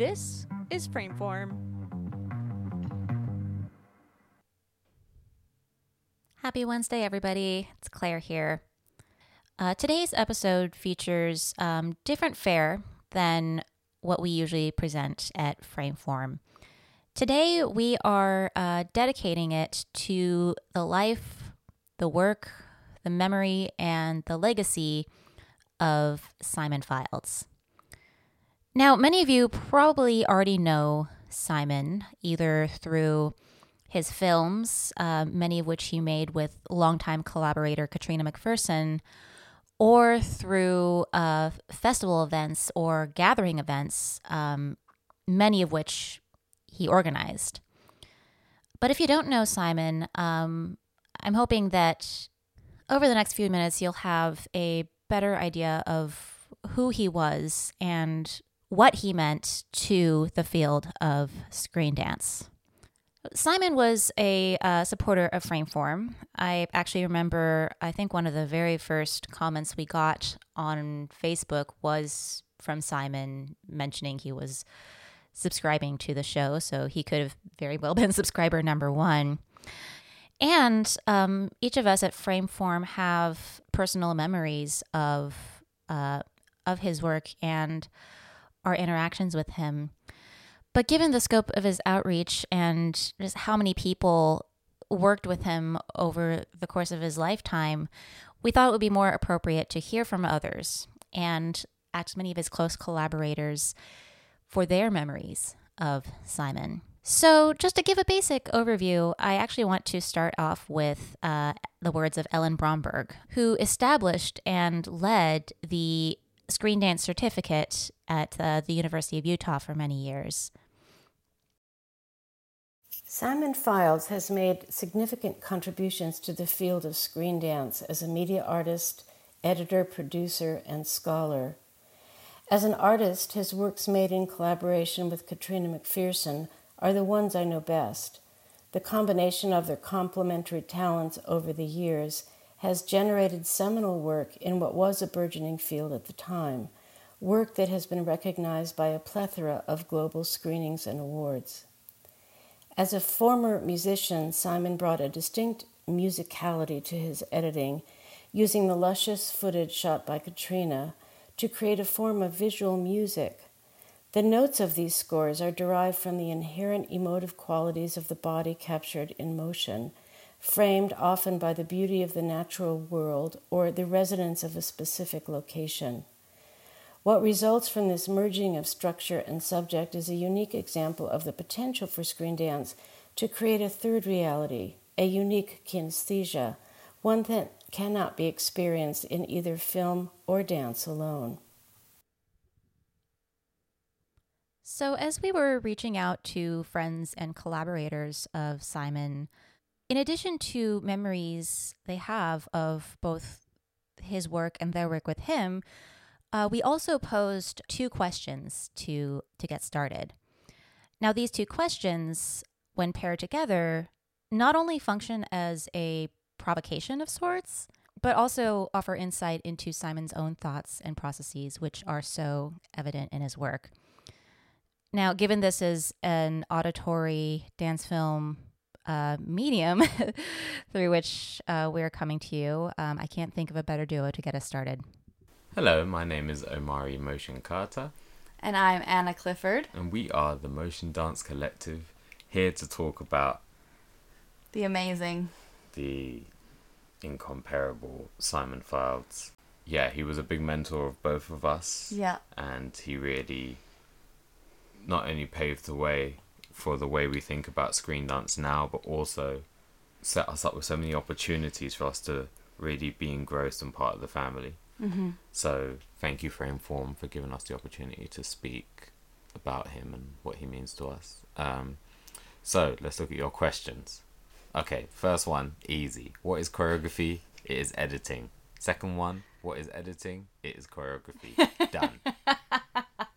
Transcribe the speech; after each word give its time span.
This 0.00 0.46
is 0.70 0.88
Frameform. 0.88 1.58
Happy 6.36 6.64
Wednesday, 6.64 7.02
everybody. 7.02 7.68
It's 7.76 7.90
Claire 7.90 8.18
here. 8.18 8.62
Uh, 9.58 9.74
today's 9.74 10.14
episode 10.14 10.74
features 10.74 11.52
um, 11.58 11.98
different 12.06 12.38
fare 12.38 12.82
than 13.10 13.62
what 14.00 14.22
we 14.22 14.30
usually 14.30 14.70
present 14.70 15.30
at 15.34 15.58
Frameform. 15.60 16.38
Today, 17.14 17.62
we 17.62 17.98
are 18.02 18.50
uh, 18.56 18.84
dedicating 18.94 19.52
it 19.52 19.84
to 19.92 20.54
the 20.72 20.86
life, 20.86 21.52
the 21.98 22.08
work, 22.08 22.50
the 23.04 23.10
memory, 23.10 23.68
and 23.78 24.22
the 24.24 24.38
legacy 24.38 25.06
of 25.78 26.30
Simon 26.40 26.80
Fildes. 26.80 27.44
Now, 28.74 28.94
many 28.94 29.20
of 29.20 29.28
you 29.28 29.48
probably 29.48 30.24
already 30.24 30.56
know 30.56 31.08
Simon 31.28 32.04
either 32.22 32.68
through 32.80 33.34
his 33.88 34.12
films, 34.12 34.92
uh, 34.96 35.24
many 35.24 35.58
of 35.58 35.66
which 35.66 35.86
he 35.86 35.98
made 35.98 36.30
with 36.30 36.56
longtime 36.70 37.24
collaborator 37.24 37.88
Katrina 37.88 38.22
McPherson, 38.22 39.00
or 39.80 40.20
through 40.20 41.04
uh, 41.12 41.50
festival 41.72 42.22
events 42.22 42.70
or 42.76 43.10
gathering 43.12 43.58
events, 43.58 44.20
um, 44.26 44.76
many 45.26 45.62
of 45.62 45.72
which 45.72 46.20
he 46.70 46.86
organized. 46.86 47.58
But 48.78 48.92
if 48.92 49.00
you 49.00 49.08
don't 49.08 49.26
know 49.26 49.44
Simon, 49.44 50.06
um, 50.14 50.78
I'm 51.20 51.34
hoping 51.34 51.70
that 51.70 52.28
over 52.88 53.08
the 53.08 53.14
next 53.14 53.32
few 53.32 53.50
minutes 53.50 53.82
you'll 53.82 53.92
have 53.94 54.46
a 54.54 54.84
better 55.08 55.36
idea 55.36 55.82
of 55.88 56.46
who 56.70 56.90
he 56.90 57.08
was 57.08 57.72
and 57.80 58.40
what 58.70 58.96
he 58.96 59.12
meant 59.12 59.64
to 59.72 60.30
the 60.34 60.44
field 60.44 60.88
of 61.00 61.30
screen 61.50 61.94
dance. 61.94 62.48
Simon 63.34 63.74
was 63.74 64.10
a 64.16 64.56
uh, 64.62 64.84
supporter 64.84 65.26
of 65.26 65.42
Frameform. 65.44 66.14
I 66.38 66.66
actually 66.72 67.02
remember, 67.02 67.70
I 67.82 67.92
think 67.92 68.14
one 68.14 68.26
of 68.26 68.32
the 68.32 68.46
very 68.46 68.78
first 68.78 69.30
comments 69.30 69.76
we 69.76 69.84
got 69.84 70.38
on 70.56 71.10
Facebook 71.22 71.66
was 71.82 72.42
from 72.62 72.80
Simon 72.80 73.56
mentioning 73.68 74.18
he 74.18 74.32
was 74.32 74.64
subscribing 75.32 75.98
to 75.98 76.14
the 76.14 76.22
show. 76.22 76.58
So 76.58 76.86
he 76.86 77.02
could 77.02 77.20
have 77.20 77.36
very 77.58 77.76
well 77.76 77.94
been 77.96 78.12
subscriber 78.12 78.62
number 78.62 78.90
one. 78.90 79.38
And 80.40 80.96
um, 81.06 81.50
each 81.60 81.76
of 81.76 81.86
us 81.86 82.02
at 82.02 82.14
Frameform 82.14 82.84
have 82.84 83.60
personal 83.72 84.14
memories 84.14 84.82
of 84.94 85.34
uh, 85.88 86.22
of 86.66 86.78
his 86.78 87.02
work 87.02 87.30
and 87.42 87.88
our 88.64 88.74
interactions 88.74 89.34
with 89.34 89.50
him. 89.50 89.90
But 90.72 90.88
given 90.88 91.10
the 91.10 91.20
scope 91.20 91.50
of 91.54 91.64
his 91.64 91.80
outreach 91.84 92.46
and 92.52 93.12
just 93.20 93.38
how 93.38 93.56
many 93.56 93.74
people 93.74 94.46
worked 94.88 95.26
with 95.26 95.42
him 95.42 95.78
over 95.96 96.44
the 96.58 96.66
course 96.66 96.90
of 96.90 97.00
his 97.00 97.18
lifetime, 97.18 97.88
we 98.42 98.50
thought 98.50 98.68
it 98.68 98.72
would 98.72 98.80
be 98.80 98.90
more 98.90 99.08
appropriate 99.08 99.68
to 99.70 99.80
hear 99.80 100.04
from 100.04 100.24
others 100.24 100.86
and 101.12 101.64
ask 101.92 102.16
many 102.16 102.30
of 102.30 102.36
his 102.36 102.48
close 102.48 102.76
collaborators 102.76 103.74
for 104.46 104.64
their 104.64 104.90
memories 104.90 105.56
of 105.78 106.06
Simon. 106.24 106.82
So, 107.02 107.54
just 107.54 107.76
to 107.76 107.82
give 107.82 107.96
a 107.96 108.04
basic 108.04 108.44
overview, 108.46 109.14
I 109.18 109.34
actually 109.34 109.64
want 109.64 109.86
to 109.86 110.00
start 110.00 110.34
off 110.36 110.68
with 110.68 111.16
uh, 111.22 111.54
the 111.80 111.90
words 111.90 112.18
of 112.18 112.26
Ellen 112.30 112.56
Bromberg, 112.56 113.14
who 113.30 113.56
established 113.58 114.38
and 114.44 114.86
led 114.86 115.52
the 115.66 116.18
screen 116.50 116.80
dance 116.80 117.02
certificate 117.02 117.90
at 118.10 118.36
uh, 118.38 118.60
the 118.66 118.74
University 118.74 119.16
of 119.16 119.24
Utah 119.24 119.58
for 119.58 119.74
many 119.74 119.94
years. 119.94 120.50
Simon 123.06 123.54
Fildes 123.54 124.08
has 124.08 124.30
made 124.30 124.72
significant 124.72 125.40
contributions 125.40 126.20
to 126.20 126.32
the 126.32 126.46
field 126.46 126.84
of 126.84 126.96
screen 126.96 127.40
dance 127.40 127.82
as 127.82 128.02
a 128.02 128.08
media 128.08 128.44
artist, 128.46 129.04
editor, 129.42 129.84
producer, 129.84 130.62
and 130.66 130.86
scholar. 130.86 131.56
As 132.50 132.64
an 132.64 132.74
artist, 132.74 133.32
his 133.32 133.54
works 133.54 133.88
made 133.88 134.12
in 134.12 134.26
collaboration 134.26 135.08
with 135.08 135.26
Katrina 135.26 135.68
McPherson 135.68 136.48
are 136.78 136.92
the 136.92 137.04
ones 137.04 137.34
I 137.34 137.44
know 137.44 137.60
best. 137.60 138.20
The 138.72 138.80
combination 138.80 139.52
of 139.52 139.66
their 139.66 139.76
complementary 139.76 140.62
talents 140.62 141.18
over 141.26 141.52
the 141.52 141.64
years 141.64 142.24
has 142.58 142.82
generated 142.82 143.46
seminal 143.46 144.00
work 144.00 144.36
in 144.36 144.60
what 144.60 144.74
was 144.74 145.00
a 145.00 145.06
burgeoning 145.06 145.58
field 145.58 145.92
at 145.92 146.04
the 146.04 146.12
time, 146.12 146.68
work 147.20 147.54
that 147.54 147.68
has 147.68 147.86
been 147.86 148.04
recognized 148.04 148.76
by 148.76 148.88
a 148.88 148.98
plethora 148.98 149.62
of 149.66 149.88
global 149.88 150.24
screenings 150.24 150.86
and 150.86 150.98
awards. 150.98 151.64
As 152.76 152.92
a 152.92 153.00
former 153.00 153.60
musician, 153.60 154.32
Simon 154.32 154.76
brought 154.76 155.00
a 155.00 155.08
distinct 155.08 155.64
musicality 155.88 156.82
to 156.84 156.96
his 156.96 157.22
editing, 157.30 157.82
using 158.32 158.68
the 158.68 158.76
luscious 158.76 159.30
footage 159.30 159.72
shot 159.72 160.06
by 160.06 160.18
Katrina 160.18 160.94
to 161.36 161.48
create 161.48 161.80
a 161.80 161.84
form 161.84 162.22
of 162.22 162.32
visual 162.32 162.76
music 162.76 163.40
the 164.12 164.22
notes 164.22 164.58
of 164.58 164.74
these 164.74 164.96
scores 164.96 165.40
are 165.40 165.52
derived 165.52 165.96
from 165.96 166.16
the 166.16 166.32
inherent 166.32 166.88
emotive 166.90 167.36
qualities 167.36 167.96
of 167.96 168.08
the 168.08 168.16
body 168.16 168.56
captured 168.58 169.14
in 169.18 169.36
motion, 169.36 169.92
framed 170.40 170.92
often 170.94 171.38
by 171.38 171.52
the 171.52 171.62
beauty 171.62 172.02
of 172.02 172.12
the 172.12 172.22
natural 172.22 172.76
world 172.76 173.38
or 173.50 173.70
the 173.70 173.86
resonance 173.86 174.42
of 174.42 174.56
a 174.56 174.62
specific 174.62 175.28
location. 175.28 176.04
What 177.02 177.22
results 177.22 177.68
from 177.68 177.88
this 177.88 178.08
merging 178.08 178.56
of 178.58 178.66
structure 178.66 179.20
and 179.20 179.42
subject 179.42 179.94
is 179.94 180.10
a 180.10 180.14
unique 180.14 180.54
example 180.54 181.08
of 181.08 181.24
the 181.24 181.32
potential 181.32 181.86
for 181.86 182.04
screen 182.04 182.36
dance 182.36 182.76
to 183.16 183.26
create 183.26 183.62
a 183.62 183.70
third 183.70 184.06
reality, 184.06 184.74
a 184.98 185.06
unique 185.06 185.62
kinesthesia, 185.64 186.56
one 187.00 187.22
that 187.22 187.52
cannot 187.70 188.18
be 188.18 188.26
experienced 188.26 189.04
in 189.04 189.28
either 189.30 189.56
film 189.56 190.10
or 190.26 190.42
dance 190.42 190.86
alone. 190.86 191.38
So, 194.62 194.94
as 194.94 195.22
we 195.22 195.32
were 195.32 195.58
reaching 195.58 195.96
out 195.96 196.22
to 196.24 196.64
friends 196.64 197.14
and 197.16 197.34
collaborators 197.34 198.28
of 198.34 198.62
Simon, 198.62 199.28
in 199.88 199.96
addition 199.96 200.38
to 200.38 200.80
memories 200.82 201.74
they 201.86 201.96
have 201.96 202.46
of 202.52 202.98
both 203.00 203.46
his 204.02 204.28
work 204.28 204.56
and 204.60 204.72
their 204.72 204.88
work 204.88 205.06
with 205.06 205.20
him, 205.20 205.62
uh, 206.32 206.48
we 206.50 206.62
also 206.62 206.98
posed 206.98 207.62
two 207.68 207.88
questions 207.88 208.70
to, 208.76 209.22
to 209.38 209.46
get 209.46 209.62
started. 209.62 210.12
Now, 211.00 211.12
these 211.12 211.30
two 211.30 211.46
questions, 211.46 212.44
when 212.74 212.92
paired 212.92 213.18
together, 213.18 213.88
not 214.30 214.54
only 214.54 214.78
function 214.78 215.24
as 215.32 215.68
a 215.74 216.08
provocation 216.38 217.00
of 217.00 217.08
sorts, 217.08 217.68
but 218.02 218.16
also 218.16 218.68
offer 218.72 218.94
insight 218.94 219.40
into 219.44 219.72
Simon's 219.72 220.12
own 220.12 220.34
thoughts 220.34 220.80
and 220.84 220.96
processes, 220.96 221.60
which 221.60 221.84
are 221.86 222.02
so 222.02 222.54
evident 222.76 223.12
in 223.12 223.22
his 223.22 223.36
work. 223.36 223.70
Now, 224.92 225.12
given 225.12 225.40
this 225.40 225.62
is 225.62 225.94
an 226.02 226.44
auditory 226.50 227.46
dance 227.58 227.86
film 227.86 228.38
uh, 228.86 229.18
medium 229.24 229.82
through 230.72 230.90
which 230.90 231.40
uh, 231.46 231.70
we're 231.72 231.90
coming 231.90 232.18
to 232.18 232.36
you, 232.36 232.70
um, 232.76 232.98
I 232.98 233.06
can't 233.06 233.32
think 233.32 233.50
of 233.50 233.56
a 233.56 233.62
better 233.62 233.86
duo 233.86 234.10
to 234.10 234.22
get 234.22 234.34
us 234.34 234.44
started. 234.44 234.80
Hello, 235.56 235.84
my 235.84 236.04
name 236.04 236.30
is 236.30 236.44
Omari 236.44 236.96
Motion 236.96 237.40
Carter. 237.40 237.90
And 238.38 238.56
I'm 238.56 238.84
Anna 238.86 239.12
Clifford. 239.12 239.66
And 239.74 239.90
we 239.90 240.08
are 240.12 240.36
the 240.36 240.48
Motion 240.48 240.92
Dance 240.92 241.24
Collective, 241.24 241.92
here 242.28 242.52
to 242.52 242.68
talk 242.68 243.00
about 243.00 243.40
the 244.52 244.62
amazing, 244.62 245.30
the 245.72 246.22
incomparable 247.02 248.10
Simon 248.20 248.62
Fildes. 248.62 249.32
Yeah, 249.66 249.90
he 249.90 250.04
was 250.04 250.18
a 250.18 250.22
big 250.22 250.40
mentor 250.40 250.86
of 250.86 251.02
both 251.02 251.30
of 251.30 251.44
us. 251.44 251.92
Yeah. 251.94 252.18
And 252.38 252.74
he 252.76 252.96
really 252.96 253.56
not 254.86 255.08
only 255.08 255.26
paved 255.26 255.66
the 255.66 255.74
way 255.74 256.18
for 256.52 256.76
the 256.76 256.86
way 256.86 257.08
we 257.08 257.20
think 257.20 257.48
about 257.48 257.74
screen 257.74 258.06
dance 258.06 258.38
now, 258.38 258.68
but 258.70 258.86
also 258.86 259.42
set 260.00 260.28
us 260.28 260.44
up 260.44 260.54
with 260.54 260.64
so 260.64 260.76
many 260.76 260.94
opportunities 260.94 261.74
for 261.74 261.86
us 261.86 261.98
to 262.02 262.28
really 262.56 262.90
be 262.90 263.10
engrossed 263.10 263.62
and 263.62 263.74
part 263.74 263.96
of 263.96 264.00
the 264.00 264.06
family. 264.06 264.54
Mm-hmm. 264.80 265.10
So 265.32 265.76
thank 266.00 266.22
you, 266.22 266.30
Frameform, 266.30 266.96
for 266.96 267.06
giving 267.06 267.32
us 267.32 267.44
the 267.44 267.54
opportunity 267.54 268.08
to 268.10 268.24
speak 268.24 268.92
about 269.34 269.68
him 269.68 269.92
and 269.94 270.12
what 270.22 270.36
he 270.36 270.46
means 270.46 270.72
to 270.74 270.86
us. 270.86 271.18
Um, 271.36 271.78
so 272.42 272.76
let's 272.80 272.98
look 272.98 273.10
at 273.10 273.16
your 273.16 273.30
questions. 273.30 274.02
Okay, 274.54 274.86
first 274.90 275.26
one, 275.26 275.52
easy. 275.68 276.12
What 276.22 276.40
is 276.40 276.48
choreography? 276.48 277.20
It 277.44 277.58
is 277.58 277.72
editing. 277.76 278.30
Second 278.58 278.96
one, 278.96 279.22
what 279.42 279.58
is 279.58 279.70
editing? 279.72 280.26
It 280.42 280.56
is 280.56 280.66
choreography. 280.66 281.36
Done. 281.70 282.00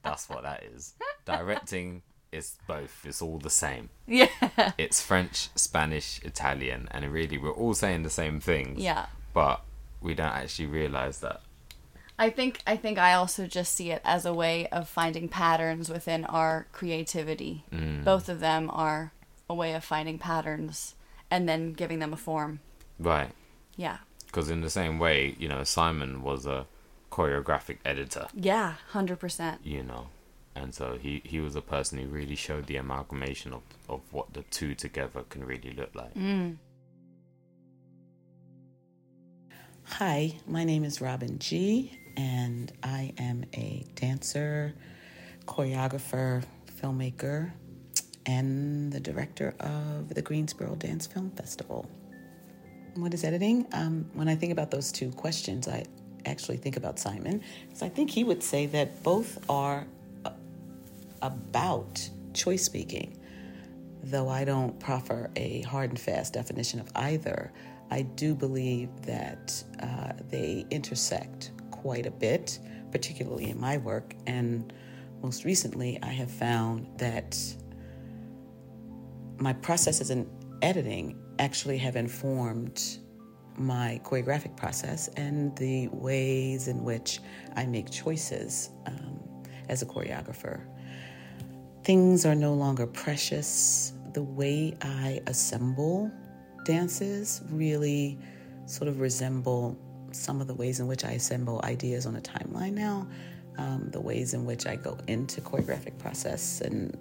That's 0.04 0.30
what 0.30 0.44
that 0.44 0.64
is. 0.64 0.94
Directing 1.26 2.02
is 2.32 2.56
both. 2.68 3.06
It's 3.06 3.22
all 3.22 3.40
the 3.40 3.50
same. 3.50 3.90
Yeah. 4.08 4.28
It's 4.78 5.02
French, 5.02 5.50
Spanish, 5.56 6.20
Italian, 6.24 6.88
and 6.92 7.12
really 7.12 7.38
we're 7.38 7.52
all 7.52 7.74
saying 7.74 8.04
the 8.04 8.10
same 8.10 8.40
things. 8.40 8.82
Yeah. 8.82 9.08
But 9.34 9.62
we 10.02 10.14
don't 10.14 10.28
actually 10.28 10.68
realize 10.68 11.20
that 11.20 11.42
I 12.18 12.30
think 12.30 12.60
I 12.68 12.76
think 12.78 12.98
I 13.00 13.14
also 13.14 13.48
just 13.48 13.74
see 13.74 13.92
it 13.92 14.02
as 14.06 14.26
a 14.26 14.34
way 14.34 14.68
of 14.68 14.88
finding 14.88 15.28
patterns 15.28 15.90
within 15.90 16.26
our 16.26 16.68
creativity. 16.72 17.66
Mm. 17.72 18.04
Both 18.04 18.30
of 18.30 18.40
them 18.40 18.70
are 18.72 19.12
a 19.50 19.54
way 19.56 19.74
of 19.74 19.84
finding 19.84 20.20
patterns 20.20 20.96
and 21.32 21.50
then 21.50 21.74
giving 21.74 22.00
them 22.00 22.14
a 22.14 22.18
form. 22.18 22.60
Right. 23.00 23.32
Yeah. 23.76 23.98
Because 24.28 24.50
in 24.50 24.62
the 24.62 24.70
same 24.70 25.00
way, 25.00 25.36
you 25.40 25.48
know, 25.48 25.64
Simon 25.64 26.22
was 26.24 26.46
a 26.46 26.66
choreographic 27.12 27.78
editor, 27.86 28.28
Yeah, 28.34 28.76
100%. 28.94 29.58
you 29.64 29.84
know, 29.84 30.08
and 30.56 30.74
so 30.74 30.98
he, 31.00 31.22
he 31.24 31.40
was 31.40 31.56
a 31.56 31.62
person 31.62 32.00
who 32.00 32.08
really 32.08 32.36
showed 32.36 32.66
the 32.66 32.78
amalgamation 32.78 33.54
of, 33.54 33.62
of 33.88 34.02
what 34.12 34.34
the 34.34 34.42
two 34.50 34.74
together 34.74 35.22
can 35.30 35.46
really 35.46 35.72
look 35.78 35.94
like. 35.94 36.14
Mm. 36.16 36.58
Hi, 39.86 40.34
my 40.48 40.64
name 40.64 40.84
is 40.84 41.02
Robin 41.02 41.38
Gee, 41.40 41.92
and 42.18 42.72
I 42.84 43.14
am 43.18 43.46
a 43.54 43.86
dancer, 43.96 44.74
choreographer, 45.46 46.44
filmmaker, 46.80 47.52
and 48.26 48.92
the 48.92 49.00
director 49.00 49.54
of 49.60 50.14
the 50.14 50.22
Greensboro 50.22 50.76
Dance 50.76 51.08
Film 51.08 51.32
Festival. 51.32 51.90
What 52.96 53.14
is 53.14 53.24
editing? 53.24 53.66
Um, 53.74 54.10
when 54.14 54.28
I 54.28 54.36
think 54.36 54.52
about 54.52 54.72
those 54.72 54.92
two 54.92 55.12
questions, 55.12 55.68
I 55.68 55.86
actually 56.26 56.58
think 56.58 56.78
about 56.78 57.00
Simon, 57.00 57.42
because 57.68 57.84
I 57.84 57.90
think 57.90 58.10
he 58.10 58.24
would 58.24 58.44
say 58.44 58.66
that 58.68 59.04
both 59.04 59.44
are 59.50 59.88
about 61.22 62.10
choice 62.34 62.64
speaking. 62.64 63.18
Though 64.04 64.30
I 64.30 64.44
don't 64.44 64.78
proffer 64.80 65.32
a 65.36 65.62
hard 65.62 65.92
and 65.92 66.00
fast 66.00 66.34
definition 66.34 66.80
of 66.80 66.92
either, 66.96 67.52
I 67.90 68.02
do 68.02 68.36
believe 68.36 68.90
that 69.04 69.64
uh, 69.82 70.12
they 70.30 70.66
intersect 70.70 71.52
quite 71.84 72.06
a 72.06 72.12
bit, 72.12 72.60
particularly 72.92 73.50
in 73.50 73.60
my 73.60 73.76
work. 73.78 74.16
And 74.26 74.72
most 75.22 75.44
recently, 75.44 76.00
I 76.02 76.14
have 76.22 76.32
found 76.32 76.88
that 76.98 77.38
my 79.38 79.52
processes 79.52 80.10
in 80.10 80.30
editing 80.62 81.20
actually 81.40 81.78
have 81.78 81.98
informed 81.98 82.82
my 83.58 84.00
choreographic 84.06 84.56
process 84.56 85.10
and 85.18 85.54
the 85.58 85.90
ways 85.90 86.70
in 86.70 86.86
which 86.86 87.20
I 87.58 87.66
make 87.66 87.92
choices 87.92 88.70
um, 88.86 89.20
as 89.68 89.82
a 89.82 89.86
choreographer. 89.86 90.62
Things 91.84 92.26
are 92.26 92.36
no 92.36 92.54
longer 92.54 92.88
precious. 92.88 93.92
The 94.14 94.24
way 94.24 94.78
I 94.82 95.20
assemble 95.28 96.10
dances 96.64 97.42
really 97.50 98.18
sort 98.68 98.88
of 98.88 99.02
resemble 99.02 99.78
some 100.16 100.42
of 100.42 100.48
the 100.48 100.54
ways 100.54 100.80
in 100.80 100.88
which 100.88 101.06
I 101.06 101.12
assemble 101.12 101.62
ideas 101.64 102.06
on 102.06 102.16
a 102.16 102.22
timeline 102.22 102.74
now, 102.74 103.08
um, 103.58 103.90
the 103.92 104.02
ways 104.02 104.34
in 104.34 104.46
which 104.46 104.66
I 104.66 104.76
go 104.76 104.98
into 105.08 105.42
choreographic 105.42 105.98
process 106.00 106.62
and 106.62 106.98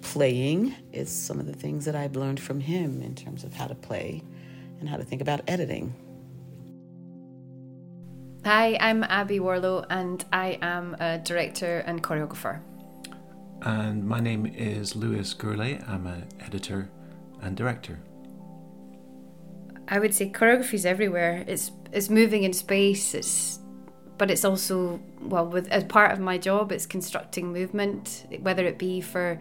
playing 0.00 0.74
is 0.92 1.10
some 1.10 1.40
of 1.40 1.46
the 1.46 1.52
things 1.52 1.84
that 1.84 1.96
I've 1.96 2.16
learned 2.16 2.40
from 2.40 2.60
him 2.60 3.02
in 3.02 3.14
terms 3.14 3.44
of 3.44 3.54
how 3.54 3.66
to 3.66 3.74
play 3.74 4.22
and 4.80 4.88
how 4.88 4.96
to 4.96 5.04
think 5.04 5.22
about 5.22 5.40
editing. 5.48 5.94
Hi, 8.44 8.78
I'm 8.80 9.02
Abby 9.04 9.40
Warrilow 9.40 9.86
and 9.90 10.24
I 10.32 10.58
am 10.62 10.96
a 11.00 11.18
director 11.18 11.78
and 11.86 12.02
choreographer. 12.02 12.60
And 13.62 14.04
my 14.04 14.20
name 14.20 14.46
is 14.46 14.94
Louis 14.94 15.34
Gourlay. 15.34 15.86
I'm 15.88 16.06
an 16.06 16.28
editor 16.40 16.88
and 17.42 17.56
director. 17.56 17.98
I 19.88 19.98
would 19.98 20.14
say 20.14 20.30
choreography 20.30 20.74
is 20.74 20.86
everywhere. 20.86 21.44
It's 21.46 21.70
it's 21.92 22.10
moving 22.10 22.44
in 22.44 22.52
space. 22.52 23.14
It's 23.14 23.58
but 24.16 24.30
it's 24.32 24.44
also 24.44 25.00
well 25.20 25.46
with 25.46 25.68
as 25.68 25.84
part 25.84 26.12
of 26.12 26.18
my 26.18 26.38
job, 26.38 26.72
it's 26.72 26.86
constructing 26.86 27.52
movement, 27.52 28.26
whether 28.40 28.64
it 28.66 28.78
be 28.78 29.00
for 29.00 29.40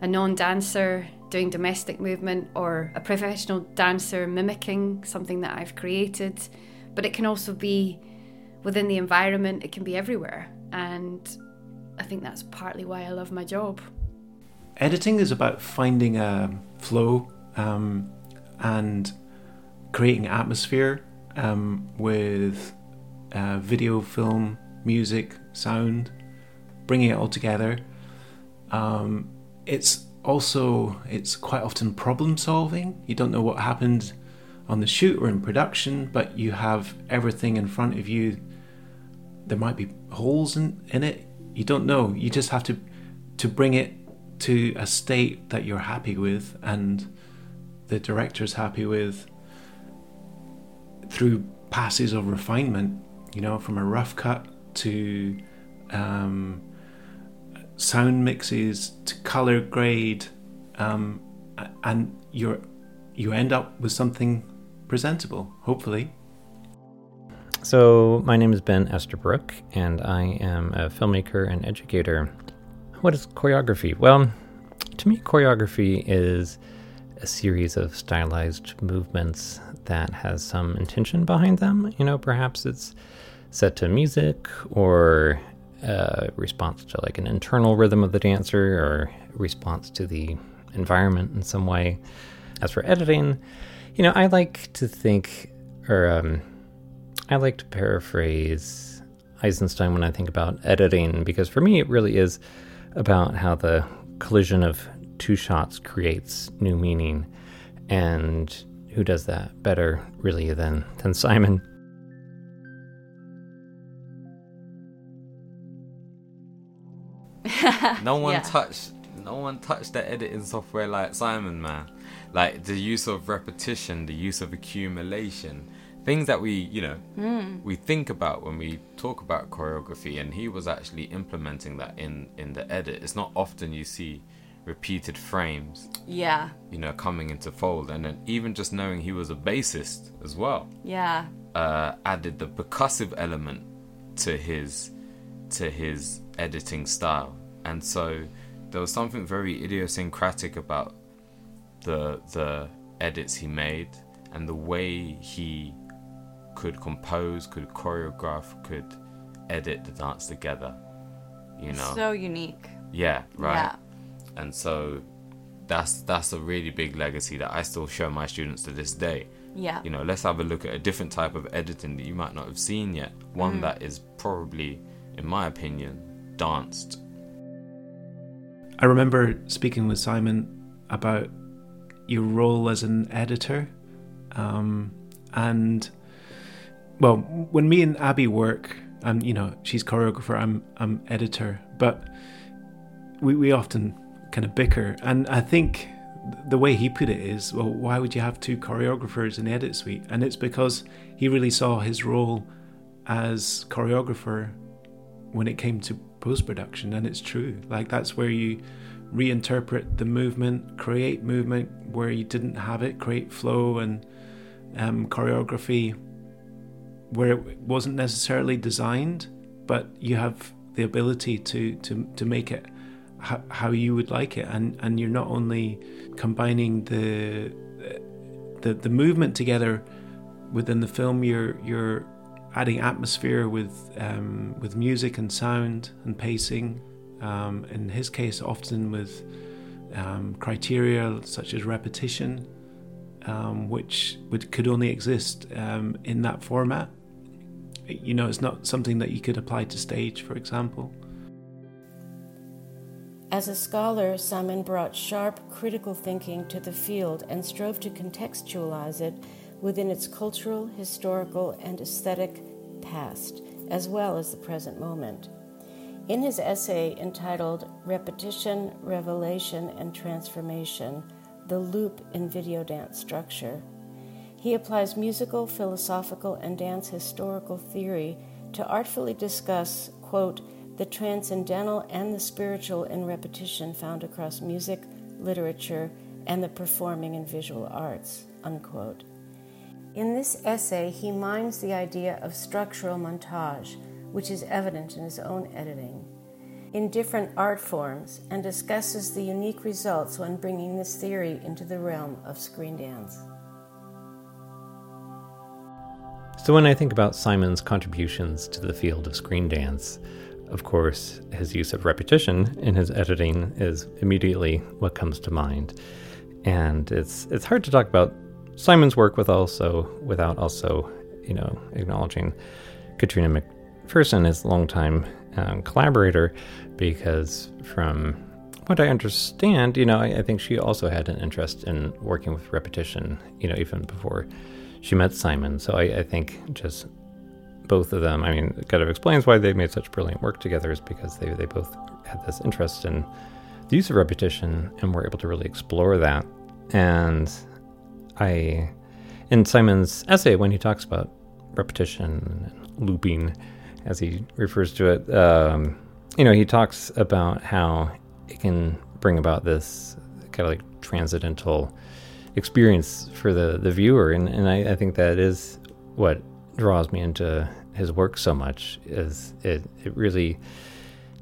a 0.00 0.06
non-dancer 0.06 1.06
doing 1.30 1.50
domestic 1.50 2.00
movement 2.00 2.48
or 2.54 2.92
a 2.94 3.00
professional 3.00 3.60
dancer 3.60 4.26
mimicking 4.26 5.02
something 5.04 5.40
that 5.40 5.58
I've 5.58 5.74
created. 5.74 6.40
But 6.94 7.04
it 7.04 7.12
can 7.12 7.26
also 7.26 7.52
be 7.52 7.98
within 8.62 8.86
the 8.86 8.98
environment. 8.98 9.64
It 9.64 9.72
can 9.72 9.82
be 9.82 9.96
everywhere, 9.96 10.48
and 10.72 11.20
I 11.98 12.04
think 12.04 12.22
that's 12.22 12.44
partly 12.44 12.84
why 12.84 13.02
I 13.02 13.08
love 13.10 13.32
my 13.32 13.44
job. 13.44 13.80
Editing 14.76 15.18
is 15.18 15.32
about 15.32 15.60
finding 15.60 16.16
a 16.16 16.50
flow 16.78 17.32
um, 17.56 18.10
and 18.60 19.12
creating 19.92 20.26
atmosphere 20.26 21.04
um, 21.36 21.88
with 21.98 22.72
uh, 23.32 23.58
video, 23.58 24.00
film, 24.00 24.58
music, 24.84 25.34
sound, 25.52 26.12
bringing 26.86 27.10
it 27.10 27.16
all 27.16 27.28
together. 27.28 27.78
Um, 28.70 29.30
it's 29.66 30.06
also 30.24 31.00
it's 31.08 31.36
quite 31.36 31.62
often 31.62 31.94
problem 31.94 32.36
solving. 32.36 33.02
You 33.06 33.14
don't 33.14 33.30
know 33.30 33.42
what 33.42 33.58
happened 33.58 34.12
on 34.68 34.80
the 34.80 34.86
shoot 34.86 35.20
or 35.20 35.28
in 35.28 35.40
production, 35.40 36.06
but 36.06 36.38
you 36.38 36.52
have 36.52 36.94
everything 37.10 37.56
in 37.56 37.66
front 37.66 37.98
of 37.98 38.08
you. 38.08 38.40
There 39.46 39.58
might 39.58 39.76
be 39.76 39.88
holes 40.10 40.56
in, 40.56 40.82
in 40.88 41.02
it. 41.02 41.26
You 41.54 41.64
don't 41.64 41.84
know. 41.84 42.14
You 42.14 42.30
just 42.30 42.50
have 42.50 42.62
to 42.64 42.78
to 43.36 43.48
bring 43.48 43.74
it 43.74 43.92
to 44.40 44.74
a 44.76 44.86
state 44.86 45.50
that 45.50 45.64
you're 45.64 45.78
happy 45.78 46.16
with 46.16 46.56
and 46.62 47.16
the 47.88 47.98
director's 47.98 48.54
happy 48.54 48.86
with 48.86 49.26
through 51.10 51.44
passes 51.70 52.12
of 52.12 52.28
refinement, 52.28 53.02
you 53.34 53.40
know, 53.40 53.58
from 53.58 53.78
a 53.78 53.84
rough 53.84 54.14
cut 54.16 54.46
to 54.76 55.38
um, 55.90 56.62
sound 57.76 58.24
mixes 58.24 58.92
to 59.04 59.16
color 59.20 59.60
grade, 59.60 60.26
um, 60.76 61.20
and 61.84 62.24
you're 62.32 62.60
you 63.14 63.32
end 63.32 63.52
up 63.52 63.78
with 63.80 63.92
something 63.92 64.42
presentable, 64.88 65.52
hopefully. 65.62 66.12
So, 67.62 68.22
my 68.26 68.36
name 68.36 68.52
is 68.52 68.60
Ben 68.60 68.88
Estabrook, 68.88 69.54
and 69.72 70.00
I 70.02 70.36
am 70.40 70.72
a 70.74 70.90
filmmaker 70.90 71.50
and 71.50 71.64
educator. 71.64 72.26
What 73.00 73.14
is 73.14 73.26
choreography? 73.28 73.96
Well, 73.96 74.30
to 74.96 75.08
me, 75.08 75.16
choreography 75.18 76.04
is 76.06 76.58
a 77.20 77.26
series 77.26 77.76
of 77.76 77.96
stylized 77.96 78.80
movements 78.82 79.60
that 79.84 80.10
has 80.10 80.42
some 80.42 80.76
intention 80.76 81.24
behind 81.24 81.58
them. 81.58 81.92
You 81.98 82.04
know, 82.04 82.18
perhaps 82.18 82.66
it's 82.66 82.94
set 83.50 83.76
to 83.76 83.88
music 83.88 84.48
or 84.70 85.40
a 85.82 86.30
response 86.36 86.84
to 86.86 87.00
like 87.02 87.18
an 87.18 87.26
internal 87.26 87.76
rhythm 87.76 88.02
of 88.02 88.12
the 88.12 88.18
dancer 88.18 88.78
or 88.78 89.10
response 89.34 89.90
to 89.90 90.06
the 90.06 90.36
environment 90.74 91.32
in 91.34 91.42
some 91.42 91.66
way. 91.66 91.98
As 92.62 92.70
for 92.70 92.84
editing, 92.86 93.38
you 93.94 94.02
know, 94.02 94.12
I 94.14 94.26
like 94.26 94.72
to 94.74 94.88
think, 94.88 95.52
or 95.88 96.08
um, 96.08 96.42
I 97.28 97.36
like 97.36 97.58
to 97.58 97.64
paraphrase 97.66 99.02
Eisenstein 99.42 99.92
when 99.92 100.02
I 100.02 100.10
think 100.10 100.28
about 100.28 100.58
editing, 100.64 101.22
because 101.22 101.48
for 101.48 101.60
me, 101.60 101.78
it 101.78 101.88
really 101.88 102.16
is 102.16 102.40
about 102.96 103.34
how 103.34 103.54
the 103.54 103.84
collision 104.18 104.62
of 104.62 104.88
two 105.18 105.36
shots 105.36 105.78
creates 105.78 106.50
new 106.60 106.76
meaning. 106.76 107.26
And 107.88 108.54
who 108.90 109.04
does 109.04 109.26
that 109.26 109.62
better, 109.62 110.00
really, 110.18 110.52
than, 110.54 110.84
than 110.98 111.14
Simon? 111.14 111.60
no 118.02 118.16
one 118.18 118.34
Yeah. 118.34 118.40
touched 118.40 118.92
no 119.24 119.36
one 119.36 119.58
touched 119.58 119.94
the 119.94 120.10
editing 120.10 120.44
software 120.44 120.86
like 120.86 121.14
Simon 121.14 121.60
man. 121.60 121.90
Like 122.32 122.64
the 122.64 122.78
use 122.78 123.06
of 123.06 123.28
repetition, 123.28 124.06
the 124.06 124.14
use 124.14 124.42
of 124.42 124.52
accumulation, 124.52 125.66
things 126.04 126.26
that 126.26 126.40
we, 126.40 126.52
you 126.52 126.82
know, 126.82 126.94
hmm. 127.14 127.62
we 127.62 127.76
think 127.76 128.10
about 128.10 128.42
when 128.42 128.58
we 128.58 128.80
talk 128.96 129.22
about 129.22 129.50
choreography 129.50 130.20
and 130.20 130.34
he 130.34 130.48
was 130.48 130.68
actually 130.68 131.04
implementing 131.04 131.76
that 131.78 131.98
in 131.98 132.28
in 132.36 132.52
the 132.52 132.70
edit. 132.70 133.02
It's 133.02 133.16
not 133.16 133.30
often 133.34 133.72
you 133.72 133.84
see 133.84 134.20
repeated 134.64 135.16
frames, 135.18 135.88
Yeah. 136.06 136.50
you 136.70 136.78
know, 136.78 136.92
coming 136.92 137.30
into 137.30 137.50
fold 137.52 137.90
and 137.90 138.04
then 138.04 138.20
even 138.26 138.54
just 138.54 138.72
knowing 138.72 139.00
he 139.00 139.12
was 139.12 139.30
a 139.30 139.34
bassist 139.34 140.10
as 140.24 140.36
well 140.36 140.68
Yeah. 140.82 141.26
uh, 141.54 141.92
added 142.06 142.38
the 142.38 142.46
percussive 142.48 143.12
element 143.16 143.62
to 144.16 144.36
his 144.36 144.90
to 145.50 145.70
his 145.70 146.22
editing 146.38 146.86
style, 146.86 147.36
and 147.64 147.82
so 147.84 148.24
there 148.70 148.80
was 148.80 148.90
something 148.92 149.26
very 149.26 149.62
idiosyncratic 149.62 150.56
about 150.56 150.94
the 151.82 152.20
the 152.32 152.68
edits 153.00 153.34
he 153.34 153.46
made 153.46 153.88
and 154.32 154.48
the 154.48 154.54
way 154.54 155.12
he 155.20 155.72
could 156.56 156.80
compose, 156.80 157.46
could 157.46 157.68
choreograph, 157.68 158.62
could 158.64 158.96
edit 159.50 159.84
the 159.84 159.90
dance 159.92 160.26
together. 160.26 160.74
You 161.60 161.72
know, 161.72 161.92
So 161.94 162.12
unique. 162.12 162.68
yeah, 162.92 163.22
right. 163.36 163.54
Yeah. 163.54 163.76
And 164.36 164.54
so 164.54 165.00
that's 165.66 166.02
that's 166.02 166.32
a 166.32 166.38
really 166.38 166.70
big 166.70 166.96
legacy 166.96 167.36
that 167.38 167.52
I 167.52 167.62
still 167.62 167.86
show 167.86 168.10
my 168.10 168.26
students 168.26 168.62
to 168.64 168.70
this 168.70 168.92
day 168.92 169.26
Yeah. 169.56 169.80
You 169.84 169.90
know, 169.90 170.02
let's 170.02 170.22
have 170.24 170.40
a 170.40 170.42
look 170.44 170.64
at 170.64 170.74
a 170.74 170.78
different 170.78 171.12
type 171.12 171.34
of 171.36 171.46
editing 171.52 171.96
that 171.96 172.04
you 172.06 172.14
might 172.14 172.34
not 172.34 172.46
have 172.46 172.58
seen 172.58 172.92
yet. 172.94 173.12
One 173.34 173.58
Mm. 173.58 173.60
that 173.62 173.82
is 173.82 174.00
probably, 174.18 174.80
in 175.16 175.26
my 175.26 175.46
opinion, 175.46 176.00
danced. 176.36 176.98
I 178.80 178.86
remember 178.86 179.38
speaking 179.46 179.86
with 179.86 179.98
Simon 179.98 180.48
about 180.90 181.28
your 182.08 182.22
role 182.22 182.68
as 182.68 182.82
an 182.82 183.10
editor. 183.12 183.68
Um, 184.32 184.90
and, 185.34 185.88
well, 187.00 187.18
when 187.52 187.68
me 187.68 187.82
and 187.82 187.96
Abby 187.98 188.26
work, 188.26 188.76
and 189.02 189.22
you 189.22 189.32
know, 189.34 189.54
she's 189.62 189.84
choreographer, 189.84 190.36
I'm, 190.36 190.62
I'm 190.78 191.00
editor, 191.08 191.60
but 191.78 192.08
we, 193.20 193.36
we 193.36 193.52
often 193.52 193.94
kind 194.34 194.44
of 194.44 194.54
bicker. 194.54 194.96
And 195.00 195.28
I 195.28 195.40
think 195.40 195.88
the 196.48 196.58
way 196.58 196.74
he 196.74 196.88
put 196.88 197.08
it 197.08 197.20
is, 197.20 197.52
well, 197.52 197.72
why 197.72 198.00
would 198.00 198.14
you 198.16 198.20
have 198.20 198.40
two 198.40 198.56
choreographers 198.56 199.38
in 199.38 199.44
the 199.44 199.52
edit 199.52 199.76
suite? 199.76 200.02
And 200.10 200.24
it's 200.24 200.34
because 200.34 200.82
he 201.16 201.28
really 201.28 201.50
saw 201.50 201.78
his 201.78 202.04
role 202.04 202.44
as 203.06 203.64
choreographer 203.68 204.50
when 205.30 205.46
it 205.46 205.56
came 205.56 205.80
to 205.82 205.94
post 206.18 206.46
production, 206.46 206.94
and 206.94 207.06
it's 207.06 207.20
true. 207.20 207.60
Like 207.68 207.88
that's 207.88 208.16
where 208.16 208.28
you 208.28 208.60
reinterpret 209.14 209.98
the 209.98 210.04
movement, 210.04 210.78
create 210.78 211.22
movement 211.22 211.70
where 211.92 212.10
you 212.10 212.24
didn't 212.24 212.56
have 212.56 212.82
it, 212.82 212.98
create 212.98 213.32
flow 213.32 213.78
and 213.78 214.04
um, 214.76 215.06
choreography 215.06 215.94
where 217.10 217.32
it 217.32 217.58
wasn't 217.58 217.94
necessarily 217.94 218.56
designed, 218.56 219.28
but 219.66 219.88
you 220.00 220.16
have 220.16 220.52
the 220.74 220.82
ability 220.82 221.38
to 221.38 221.76
to 221.76 222.04
to 222.16 222.24
make 222.24 222.50
it 222.50 222.66
how, 223.24 223.42
how 223.48 223.70
you 223.70 223.94
would 223.94 224.10
like 224.10 224.36
it, 224.36 224.46
and 224.50 224.76
and 224.80 225.00
you're 225.00 225.16
not 225.20 225.28
only 225.28 225.78
combining 226.16 226.84
the 226.84 227.52
the 228.60 228.74
the 228.74 228.88
movement 228.88 229.34
together 229.34 229.82
within 230.52 230.80
the 230.80 230.88
film, 230.88 231.24
you're 231.24 231.58
you're 231.64 232.06
adding 232.54 232.80
atmosphere 232.80 233.48
with 233.48 233.74
um, 233.98 234.54
with 234.60 234.76
music 234.76 235.18
and 235.18 235.32
sound 235.32 235.90
and 236.04 236.16
pacing. 236.16 236.80
Um, 237.20 237.64
in 237.70 237.88
his 237.88 238.10
case, 238.10 238.42
often 238.42 238.90
with 238.90 239.22
um, 239.94 240.34
criteria 240.34 241.20
such 241.24 241.54
as 241.54 241.64
repetition, 241.64 242.46
um, 243.24 243.68
which 243.70 244.18
would, 244.30 244.52
could 244.52 244.68
only 244.68 244.90
exist 244.90 245.46
um, 245.56 245.96
in 246.04 246.20
that 246.22 246.42
format. 246.42 246.90
You 247.86 248.12
know, 248.12 248.26
it's 248.26 248.42
not 248.42 248.66
something 248.66 248.98
that 248.98 249.10
you 249.10 249.20
could 249.20 249.38
apply 249.38 249.64
to 249.64 249.78
stage, 249.78 250.22
for 250.22 250.34
example. 250.34 250.92
As 253.34 253.48
a 253.48 253.54
scholar, 253.56 254.16
Simon 254.16 254.62
brought 254.62 254.94
sharp, 254.94 255.40
critical 255.50 255.92
thinking 255.92 256.46
to 256.46 256.60
the 256.60 256.70
field 256.70 257.24
and 257.28 257.44
strove 257.44 257.80
to 257.80 257.90
contextualize 257.90 259.00
it 259.00 259.12
within 259.60 259.90
its 259.90 260.06
cultural, 260.06 260.68
historical, 260.68 261.58
and 261.60 261.80
aesthetic 261.80 262.40
past, 262.80 263.42
as 263.70 263.88
well 263.88 264.16
as 264.18 264.30
the 264.30 264.36
present 264.36 264.78
moment. 264.78 265.30
In 266.06 266.22
his 266.22 266.38
essay 266.38 266.94
entitled 267.00 267.68
Repetition, 267.84 268.72
Revelation, 268.80 269.70
and 269.78 269.92
Transformation 269.92 271.02
The 271.48 271.58
Loop 271.58 272.06
in 272.14 272.30
Video 272.30 272.62
Dance 272.62 273.00
Structure, 273.00 273.60
he 274.36 274.54
applies 274.54 274.96
musical, 274.96 275.48
philosophical, 275.48 276.36
and 276.36 276.56
dance 276.56 276.88
historical 276.88 277.58
theory 277.58 278.16
to 278.52 278.64
artfully 278.64 279.12
discuss, 279.12 279.90
quote, 280.02 280.40
the 280.76 280.84
transcendental 280.84 281.86
and 281.90 282.12
the 282.12 282.20
spiritual 282.20 282.84
in 282.84 283.04
repetition 283.04 283.74
found 283.74 284.02
across 284.02 284.40
music, 284.40 284.82
literature, 285.18 285.90
and 286.26 286.42
the 286.42 286.48
performing 286.48 287.14
and 287.16 287.28
visual 287.28 287.66
arts, 287.70 288.24
unquote. 288.42 289.04
In 289.94 290.14
this 290.14 290.42
essay, 290.44 290.90
he 290.90 291.12
mines 291.12 291.58
the 291.58 291.72
idea 291.72 292.18
of 292.20 292.34
structural 292.34 292.98
montage, 292.98 293.76
which 294.10 294.30
is 294.30 294.42
evident 294.44 294.96
in 294.96 295.04
his 295.04 295.20
own 295.20 295.48
editing, 295.54 296.04
in 296.72 296.90
different 296.90 297.30
art 297.36 297.60
forms, 297.60 298.20
and 298.30 298.42
discusses 298.42 299.14
the 299.14 299.22
unique 299.22 299.62
results 299.62 300.18
when 300.18 300.36
bringing 300.36 300.76
this 300.76 300.96
theory 300.96 301.40
into 301.44 301.64
the 301.64 301.78
realm 301.78 302.16
of 302.24 302.36
screen 302.36 302.76
dance. 302.76 303.18
So, 306.44 306.52
when 306.52 306.66
I 306.66 306.74
think 306.74 306.92
about 306.92 307.14
Simon's 307.14 307.60
contributions 307.60 308.48
to 308.48 308.60
the 308.60 308.74
field 308.74 309.06
of 309.06 309.14
screen 309.14 309.48
dance, 309.48 310.00
of 310.54 310.62
course, 310.62 311.20
his 311.32 311.54
use 311.54 311.72
of 311.72 311.84
repetition 311.84 312.56
in 312.60 312.76
his 312.76 312.90
editing 312.92 313.52
is 313.56 313.88
immediately 314.00 314.58
what 314.78 314.94
comes 314.94 315.18
to 315.20 315.30
mind. 315.32 315.80
And 316.44 316.90
it's 316.92 317.26
it's 317.32 317.44
hard 317.44 317.64
to 317.64 317.70
talk 317.70 317.88
about 317.88 318.14
Simon's 318.54 318.96
work 318.96 319.16
with 319.16 319.28
also 319.28 319.90
without 320.02 320.38
also, 320.38 320.90
you 321.24 321.34
know, 321.34 321.58
acknowledging 321.72 322.32
Katrina 322.98 323.28
McPherson, 323.28 324.24
his 324.24 324.44
longtime 324.44 325.04
um, 325.36 325.62
collaborator, 325.62 326.32
because 326.76 327.50
from 327.64 328.14
what 328.66 328.78
I 328.78 328.86
understand, 328.88 329.76
you 329.76 329.84
know, 329.84 329.98
I, 329.98 330.18
I 330.18 330.22
think 330.22 330.40
she 330.40 330.56
also 330.56 330.88
had 330.88 331.08
an 331.08 331.18
interest 331.20 331.64
in 331.64 331.92
working 332.00 332.32
with 332.32 332.52
repetition, 332.52 333.18
you 333.40 333.48
know, 333.48 333.56
even 333.58 333.82
before 333.82 334.26
she 334.82 334.94
met 334.94 335.12
Simon. 335.12 335.58
So 335.58 335.72
I, 335.72 335.82
I 335.98 336.02
think 336.04 336.54
just 336.54 336.86
both 337.66 337.92
of 337.92 338.02
them, 338.02 338.24
I 338.24 338.32
mean, 338.32 338.54
it 338.58 338.68
kind 338.68 338.82
of 338.82 338.88
explains 338.88 339.26
why 339.26 339.38
they 339.38 339.52
made 339.52 339.72
such 339.72 339.90
brilliant 339.90 340.22
work 340.22 340.40
together 340.40 340.70
is 340.70 340.80
because 340.80 341.18
they, 341.18 341.30
they 341.30 341.46
both 341.46 341.76
had 342.06 342.24
this 342.26 342.40
interest 342.42 342.84
in 342.84 343.04
the 343.68 343.76
use 343.76 343.90
of 343.90 343.96
repetition 343.96 344.70
and 344.80 344.94
were 344.94 345.06
able 345.06 345.18
to 345.18 345.28
really 345.28 345.46
explore 345.46 345.96
that. 345.98 346.26
And 346.70 347.32
I, 348.18 348.70
in 349.30 349.44
Simon's 349.44 350.04
essay, 350.08 350.36
when 350.36 350.50
he 350.50 350.58
talks 350.58 350.84
about 350.84 351.10
repetition 351.54 352.50
and 352.54 352.88
looping, 352.88 353.34
as 353.86 353.98
he 353.98 354.24
refers 354.36 354.72
to 354.74 354.90
it, 354.90 355.14
um, 355.14 355.78
you 356.16 356.24
know, 356.24 356.32
he 356.32 356.44
talks 356.44 356.92
about 356.96 357.42
how 357.42 357.90
it 358.28 358.40
can 358.40 358.78
bring 359.00 359.18
about 359.18 359.44
this 359.44 359.96
kind 360.32 360.48
of 360.48 360.58
like 360.58 360.80
transcendental 360.80 361.76
experience 362.36 363.10
for 363.14 363.32
the, 363.32 363.58
the 363.58 363.70
viewer. 363.70 364.12
And, 364.12 364.28
and 364.28 364.48
I, 364.48 364.72
I 364.72 364.76
think 364.76 364.94
that 364.96 365.18
is 365.18 365.58
what 365.96 366.22
draws 366.56 366.90
me 366.92 367.00
into 367.00 367.48
his 367.74 367.90
work 367.92 368.16
so 368.16 368.34
much 368.34 368.78
is 368.86 369.34
it, 369.42 369.62
it 369.84 369.96
really 369.96 370.38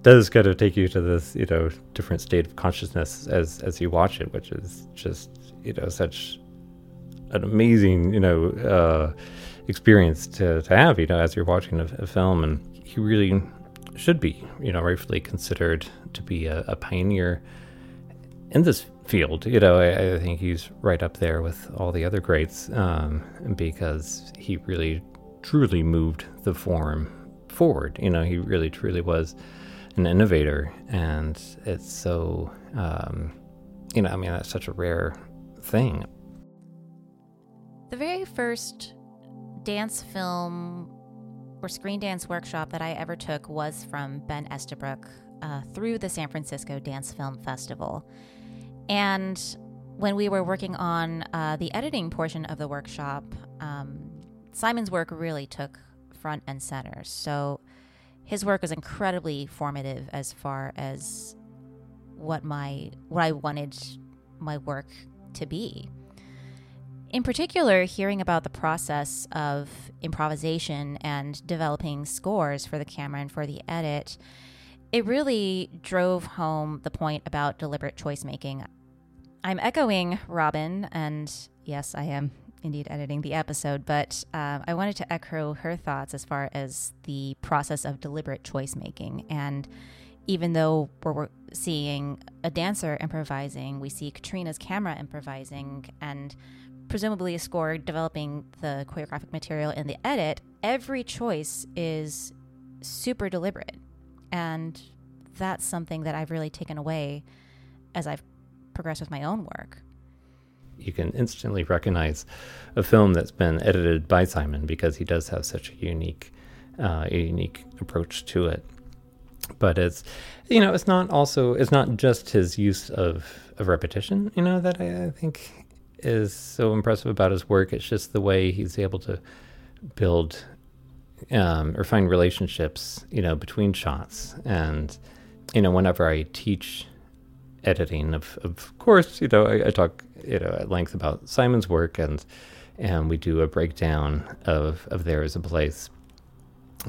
does 0.03 0.29
kind 0.29 0.47
of 0.47 0.57
take 0.57 0.77
you 0.77 0.89
to 0.89 1.01
this, 1.01 1.35
you 1.37 1.47
know, 1.47 1.71
different 1.95 2.21
state 2.21 2.47
of 2.47 2.57
consciousness 2.57 3.27
as, 3.29 3.61
as 3.61 3.81
you 3.81 3.89
watch 3.89 4.21
it, 4.21 4.33
which 4.33 4.51
is 4.53 4.89
just, 4.95 5.31
you 5.63 5.73
know, 5.73 5.89
such 5.89 6.41
an 7.31 7.45
amazing, 7.45 8.13
you 8.13 8.21
know, 8.21 8.49
uh, 8.51 9.13
experience 9.69 10.27
to, 10.27 10.61
to 10.63 10.77
have, 10.77 10.99
you 10.99 11.07
know, 11.07 11.19
as 11.19 11.37
you're 11.37 11.45
watching 11.45 11.81
a, 11.81 11.85
a, 11.99 12.07
film. 12.07 12.43
And 12.43 12.85
he 12.85 13.01
really 13.01 13.43
should 13.97 14.19
be, 14.19 14.45
you 14.61 14.73
know, 14.73 14.83
rightfully 14.83 15.21
considered 15.21 15.87
to 16.15 16.23
be 16.23 16.47
a, 16.47 16.65
a 16.67 16.77
pioneer 16.77 17.41
in 18.51 18.63
this 18.63 18.85
field. 19.05 19.47
You 19.47 19.61
know, 19.61 19.79
I, 19.79 20.15
I, 20.15 20.19
think 20.19 20.41
he's 20.41 20.69
right 20.81 21.03
up 21.03 21.19
there 21.19 21.43
with 21.43 21.71
all 21.77 21.93
the 21.93 22.05
other 22.05 22.21
greats 22.21 22.71
um, 22.71 23.23
because 23.57 24.33
he 24.37 24.57
really, 24.59 25.01
truly 25.43 25.83
moved 25.83 26.25
the 26.45 26.55
form 26.55 27.11
forward. 27.49 27.99
You 28.01 28.11
know, 28.11 28.23
he 28.23 28.39
really, 28.39 28.71
truly 28.71 29.01
was 29.01 29.35
an 29.97 30.07
innovator. 30.07 30.73
And 30.89 31.41
it's 31.67 31.93
so, 31.93 32.51
um, 32.77 33.33
you 33.95 34.03
know, 34.03 34.11
I 34.11 34.17
mean, 34.17 34.31
that's 34.31 34.49
such 34.49 34.69
a 34.69 34.73
rare 34.73 35.15
thing. 35.61 36.05
The 37.91 37.97
very 37.97 38.25
first 38.25 38.95
dance 39.65 40.03
film 40.03 40.91
or 41.63 41.69
screen 41.69 42.01
dance 42.01 42.29
workshop 42.29 42.71
that 42.71 42.83
I 42.83 42.93
ever 42.93 43.15
took 43.15 43.49
was 43.49 43.85
from 43.91 44.21
Ben 44.27 44.47
Estabrook 44.51 45.09
uh, 45.43 45.61
through 45.75 45.99
the 45.99 46.09
San 46.09 46.29
Francisco 46.29 46.79
Dance 46.79 47.13
Film 47.13 47.41
Festival. 47.43 48.09
And 48.89 49.41
when 49.97 50.17
we 50.17 50.29
were 50.29 50.43
working 50.43 50.75
on 50.77 51.23
uh, 51.33 51.57
the 51.57 51.73
editing 51.75 52.11
portion 52.11 52.45
of 52.47 52.59
the 52.59 52.67
workshop, 52.67 53.25
um, 53.61 54.12
Simon's 54.53 54.91
work 54.91 55.09
really 55.11 55.47
took 55.47 55.79
front 56.21 56.43
and 56.47 56.63
center. 56.63 57.03
So 57.05 57.61
his 58.25 58.45
work 58.45 58.63
was 58.63 58.73
incredibly 58.73 59.47
formative 59.47 60.09
as 60.13 60.33
far 60.33 60.73
as 60.77 61.35
what 62.17 62.45
my 62.45 62.91
what 63.09 63.25
I 63.25 63.33
wanted 63.33 63.77
my 64.39 64.59
work 64.59 64.87
to 65.35 65.47
be. 65.47 65.89
In 67.11 67.23
particular, 67.23 67.85
hearing 67.85 68.21
about 68.23 68.43
the 68.43 68.51
process 68.51 69.27
of 69.33 69.69
improvisation 70.01 70.97
and 70.99 71.47
developing 71.47 72.07
scores 72.07 72.65
for 72.65 72.79
the 72.79 72.87
camera 72.87 73.21
and 73.21 73.31
for 73.31 73.47
the 73.47 73.61
edit, 73.69 74.17
it 74.93 75.05
really 75.05 75.69
drove 75.83 76.25
home 76.25 76.81
the 76.85 76.91
point 76.91 77.23
about 77.27 77.59
deliberate 77.59 77.97
choice 77.97 78.25
making. 78.25 78.65
I'm 79.45 79.59
echoing 79.59 80.21
Robin, 80.27 80.89
and 80.93 81.31
yes, 81.65 81.95
I 81.95 82.05
am 82.05 82.31
indeed 82.63 82.87
editing 82.91 83.23
the 83.23 83.35
episode, 83.35 83.85
but 83.85 84.25
uh, 84.33 84.61
I 84.67 84.75
wanted 84.75 84.97
to 84.97 85.13
echo 85.13 85.55
her 85.55 85.77
thoughts 85.77 86.15
as 86.15 86.25
far 86.25 86.49
as 86.53 86.93
the 87.05 87.37
process 87.43 87.85
of 87.85 88.01
deliberate 88.01 88.45
choice 88.45 88.77
making. 88.77 89.27
And 89.29 89.69
even 90.27 90.53
though 90.53 90.89
we're 91.03 91.29
seeing 91.53 92.23
a 92.45 92.51
dancer 92.51 92.97
improvising, 93.01 93.81
we 93.81 93.89
see 93.89 94.11
Katrina's 94.11 94.59
camera 94.59 94.97
improvising, 94.99 95.87
and 96.01 96.35
presumably 96.89 97.35
a 97.35 97.39
score 97.39 97.79
developing 97.79 98.45
the 98.61 98.87
choreographic 98.89 99.33
material 99.33 99.71
in 99.71 99.87
the 99.87 99.97
edit, 100.07 100.41
every 100.63 101.03
choice 101.03 101.67
is 101.75 102.33
super 102.81 103.29
deliberate. 103.29 103.77
And 104.31 104.81
that's 105.37 105.65
something 105.65 106.03
that 106.05 106.15
I've 106.15 106.31
really 106.31 106.51
taken 106.51 106.79
away 106.79 107.25
as 107.95 108.07
I've 108.07 108.23
progressed 108.75 109.01
with 109.01 109.11
my 109.11 109.25
own 109.25 109.45
work. 109.59 109.83
You 110.85 110.93
can 110.93 111.11
instantly 111.11 111.65
recognize 111.65 112.27
a 112.77 112.83
film 112.83 113.13
that's 113.13 113.31
been 113.31 113.63
edited 113.63 114.09
by 114.09 114.25
Simon 114.25 114.67
because 114.67 114.97
he 114.97 115.05
does 115.05 115.29
have 115.29 115.45
such 115.45 115.71
a 115.71 115.75
unique, 115.75 116.33
uh, 116.79 117.07
a 117.11 117.17
unique 117.17 117.65
approach 117.81 118.25
to 118.27 118.47
it. 118.47 118.65
But 119.59 119.79
it's, 119.79 120.05
you 120.49 120.61
know, 120.61 120.73
it's 120.73 120.87
not 120.87 121.11
also 121.11 121.55
it's 121.55 121.71
not 121.73 121.97
just 121.97 122.31
his 122.31 122.59
use 122.59 122.91
of 122.91 123.25
of 123.59 123.69
repetition, 123.69 124.33
you 124.35 124.43
know, 124.43 124.61
that 124.61 124.81
I, 124.81 125.07
I 125.07 125.11
think 125.11 125.67
is 125.99 126.33
so 126.33 126.73
impressive 126.73 127.11
about 127.11 127.33
his 127.33 127.49
work. 127.49 127.73
It's 127.73 127.89
just 127.89 128.13
the 128.13 128.21
way 128.21 128.51
he's 128.51 128.79
able 128.79 128.99
to 129.01 129.21
build 129.95 130.45
um, 131.31 131.77
or 131.77 131.85
find 131.85 132.09
relationships, 132.09 133.05
you 133.11 133.23
know, 133.23 133.35
between 133.35 133.73
shots. 133.73 134.35
And, 134.45 134.97
you 135.55 135.63
know, 135.63 135.71
whenever 135.71 136.09
I 136.09 136.25
teach 136.33 136.87
editing, 137.65 138.15
of, 138.15 138.39
of 138.43 138.77
course, 138.79 139.21
you 139.21 139.29
know, 139.29 139.47
I, 139.47 139.69
I 139.69 139.71
talk, 139.71 140.05
you 140.27 140.39
know, 140.39 140.57
at 140.59 140.71
length 140.71 140.95
about 140.95 141.29
Simon's 141.29 141.69
work 141.69 141.99
and, 141.99 142.25
and 142.79 143.09
we 143.09 143.17
do 143.17 143.41
a 143.41 143.47
breakdown 143.47 144.37
of, 144.45 144.87
of 144.91 145.05
There 145.05 145.23
Is 145.23 145.37
a 145.37 145.41
Place. 145.41 145.91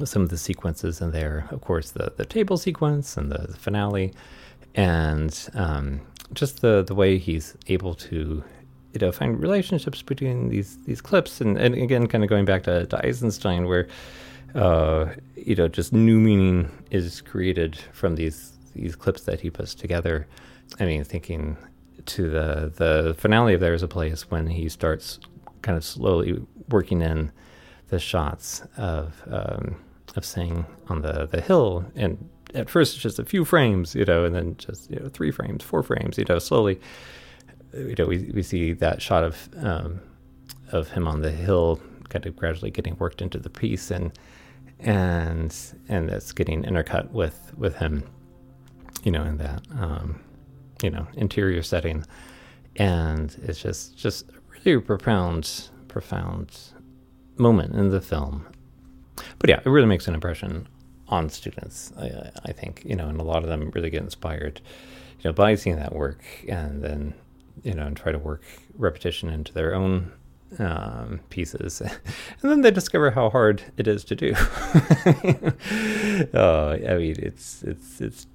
Some 0.04 0.22
of 0.22 0.28
the 0.28 0.38
sequences 0.38 1.00
in 1.00 1.12
there, 1.12 1.46
of 1.50 1.60
course, 1.60 1.92
the, 1.92 2.12
the 2.16 2.24
table 2.24 2.56
sequence 2.56 3.16
and 3.16 3.30
the, 3.30 3.46
the 3.48 3.56
finale, 3.56 4.12
and 4.74 5.48
um, 5.54 6.00
just 6.32 6.62
the, 6.62 6.82
the 6.82 6.94
way 6.94 7.18
he's 7.18 7.56
able 7.68 7.94
to 7.94 8.42
you 8.94 9.00
know 9.00 9.12
find 9.12 9.40
relationships 9.40 10.02
between 10.02 10.48
these 10.48 10.78
these 10.84 11.00
clips 11.00 11.40
and, 11.40 11.58
and 11.58 11.74
again 11.74 12.06
kind 12.06 12.22
of 12.22 12.30
going 12.30 12.44
back 12.44 12.62
to, 12.62 12.86
to 12.86 13.06
Eisenstein 13.06 13.66
where 13.66 13.88
uh, 14.54 15.06
you 15.36 15.54
know 15.56 15.68
just 15.68 15.92
new 15.92 16.18
meaning 16.18 16.70
is 16.90 17.20
created 17.20 17.76
from 17.92 18.14
these 18.14 18.52
these 18.74 18.94
clips 18.96 19.22
that 19.22 19.40
he 19.40 19.50
puts 19.50 19.74
together 19.74 20.26
I 20.80 20.84
mean 20.86 21.04
thinking 21.04 21.56
to 22.06 22.30
the 22.30 22.72
the 22.74 23.14
finale 23.14 23.54
of 23.54 23.60
There's 23.60 23.82
a 23.82 23.88
Place 23.88 24.30
when 24.30 24.46
he 24.46 24.68
starts 24.68 25.20
kind 25.62 25.76
of 25.76 25.84
slowly 25.84 26.42
working 26.68 27.00
in 27.00 27.30
the 27.88 27.98
shots 27.98 28.62
of 28.76 29.22
um, 29.30 29.76
of 30.16 30.24
saying 30.24 30.66
on 30.88 31.02
the 31.02 31.26
the 31.26 31.40
hill. 31.40 31.84
And 31.94 32.28
at 32.54 32.70
first 32.70 32.94
it's 32.94 33.02
just 33.02 33.18
a 33.18 33.24
few 33.24 33.44
frames 33.44 33.94
you 33.94 34.04
know 34.04 34.24
and 34.24 34.34
then 34.34 34.56
just 34.58 34.90
you 34.90 35.00
know 35.00 35.08
three 35.08 35.32
frames 35.32 35.64
four 35.64 35.82
frames 35.82 36.16
you 36.16 36.24
know 36.28 36.38
slowly 36.38 36.78
you 37.76 37.94
know, 37.98 38.06
we, 38.06 38.30
we 38.34 38.42
see 38.42 38.72
that 38.74 39.02
shot 39.02 39.24
of 39.24 39.48
um, 39.56 40.00
of 40.72 40.88
him 40.90 41.06
on 41.08 41.22
the 41.22 41.30
hill, 41.30 41.80
kind 42.08 42.26
of 42.26 42.36
gradually 42.36 42.70
getting 42.70 42.96
worked 42.98 43.20
into 43.20 43.38
the 43.38 43.50
piece, 43.50 43.90
and 43.90 44.12
and 44.80 45.56
and 45.88 46.08
that's 46.08 46.32
getting 46.32 46.62
intercut 46.62 47.10
with 47.10 47.52
with 47.56 47.76
him, 47.76 48.04
you 49.02 49.10
know, 49.10 49.24
in 49.24 49.38
that 49.38 49.62
um, 49.78 50.20
you 50.84 50.90
know 50.90 51.06
interior 51.14 51.62
setting, 51.62 52.04
and 52.76 53.34
it's 53.42 53.62
just 53.62 53.96
just 53.96 54.26
really 54.64 54.82
profound 54.82 55.70
profound 55.88 56.54
moment 57.38 57.74
in 57.74 57.88
the 57.88 58.02
film. 58.02 58.46
But 59.38 59.48
yeah, 59.48 59.60
it 59.64 59.68
really 59.68 59.86
makes 59.86 60.06
an 60.06 60.14
impression 60.14 60.68
on 61.08 61.30
students. 61.30 61.90
I, 61.98 62.30
I 62.44 62.52
think 62.52 62.82
you 62.84 62.96
know, 62.96 63.08
and 63.08 63.18
a 63.18 63.24
lot 63.24 63.42
of 63.42 63.48
them 63.48 63.70
really 63.74 63.88
get 63.88 64.02
inspired, 64.02 64.60
you 65.20 65.30
know, 65.30 65.32
by 65.32 65.54
seeing 65.54 65.76
that 65.76 65.94
work, 65.94 66.22
and 66.48 66.84
then 66.84 67.14
you 67.62 67.72
know, 67.72 67.86
and 67.86 67.96
try 67.96 68.12
to 68.12 68.18
work 68.18 68.42
repetition 68.76 69.30
into 69.30 69.54
their 69.54 69.74
own 69.74 70.12
um, 70.58 71.20
pieces, 71.30 71.80
and 72.42 72.50
then 72.50 72.60
they 72.60 72.70
discover 72.70 73.10
how 73.10 73.30
hard 73.30 73.62
it 73.78 73.88
is 73.88 74.04
to 74.04 74.14
do. 74.14 74.34
uh, 76.34 76.76
I 76.86 76.98
mean, 76.98 77.16
it's 77.18 77.62
it's 77.62 78.02
it's 78.02 78.26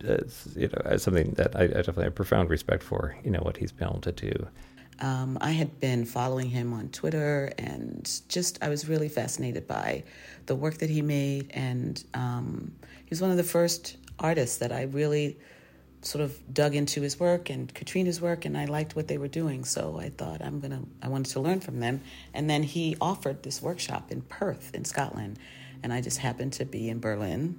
it's 0.00 0.48
you 0.56 0.68
know 0.68 0.96
something 0.96 1.32
that 1.32 1.54
I, 1.56 1.64
I, 1.64 1.66
definitely 1.66 2.04
have 2.04 2.14
profound 2.14 2.50
respect 2.50 2.82
for. 2.82 3.16
You 3.24 3.30
know 3.30 3.40
what 3.40 3.56
he's 3.56 3.72
been 3.72 3.88
able 3.88 4.00
to 4.00 4.12
do. 4.12 4.46
Um, 5.00 5.38
I 5.40 5.50
had 5.50 5.80
been 5.80 6.04
following 6.04 6.48
him 6.48 6.72
on 6.72 6.88
Twitter, 6.88 7.52
and 7.58 8.08
just 8.28 8.62
I 8.62 8.68
was 8.68 8.88
really 8.88 9.08
fascinated 9.08 9.66
by 9.66 10.04
the 10.46 10.54
work 10.54 10.78
that 10.78 10.90
he 10.90 11.02
made, 11.02 11.50
and 11.50 12.02
um, 12.14 12.72
he 13.04 13.10
was 13.10 13.20
one 13.20 13.30
of 13.30 13.36
the 13.36 13.44
first 13.44 13.96
artists 14.18 14.58
that 14.58 14.72
I 14.72 14.82
really 14.82 15.36
sort 16.02 16.22
of 16.22 16.38
dug 16.52 16.74
into 16.74 17.00
his 17.00 17.18
work 17.18 17.50
and 17.50 17.72
Katrina's 17.72 18.20
work, 18.20 18.44
and 18.44 18.56
I 18.56 18.66
liked 18.66 18.94
what 18.94 19.08
they 19.08 19.18
were 19.18 19.28
doing. 19.28 19.64
So 19.64 19.98
I 19.98 20.10
thought 20.10 20.42
I'm 20.42 20.60
gonna, 20.60 20.82
I 21.02 21.08
wanted 21.08 21.32
to 21.32 21.40
learn 21.40 21.60
from 21.60 21.80
them. 21.80 22.02
And 22.34 22.48
then 22.48 22.62
he 22.62 22.96
offered 23.00 23.42
this 23.42 23.62
workshop 23.62 24.12
in 24.12 24.20
Perth, 24.22 24.74
in 24.74 24.84
Scotland, 24.84 25.38
and 25.82 25.92
I 25.92 26.00
just 26.00 26.18
happened 26.18 26.52
to 26.54 26.64
be 26.64 26.88
in 26.88 27.00
Berlin 27.00 27.58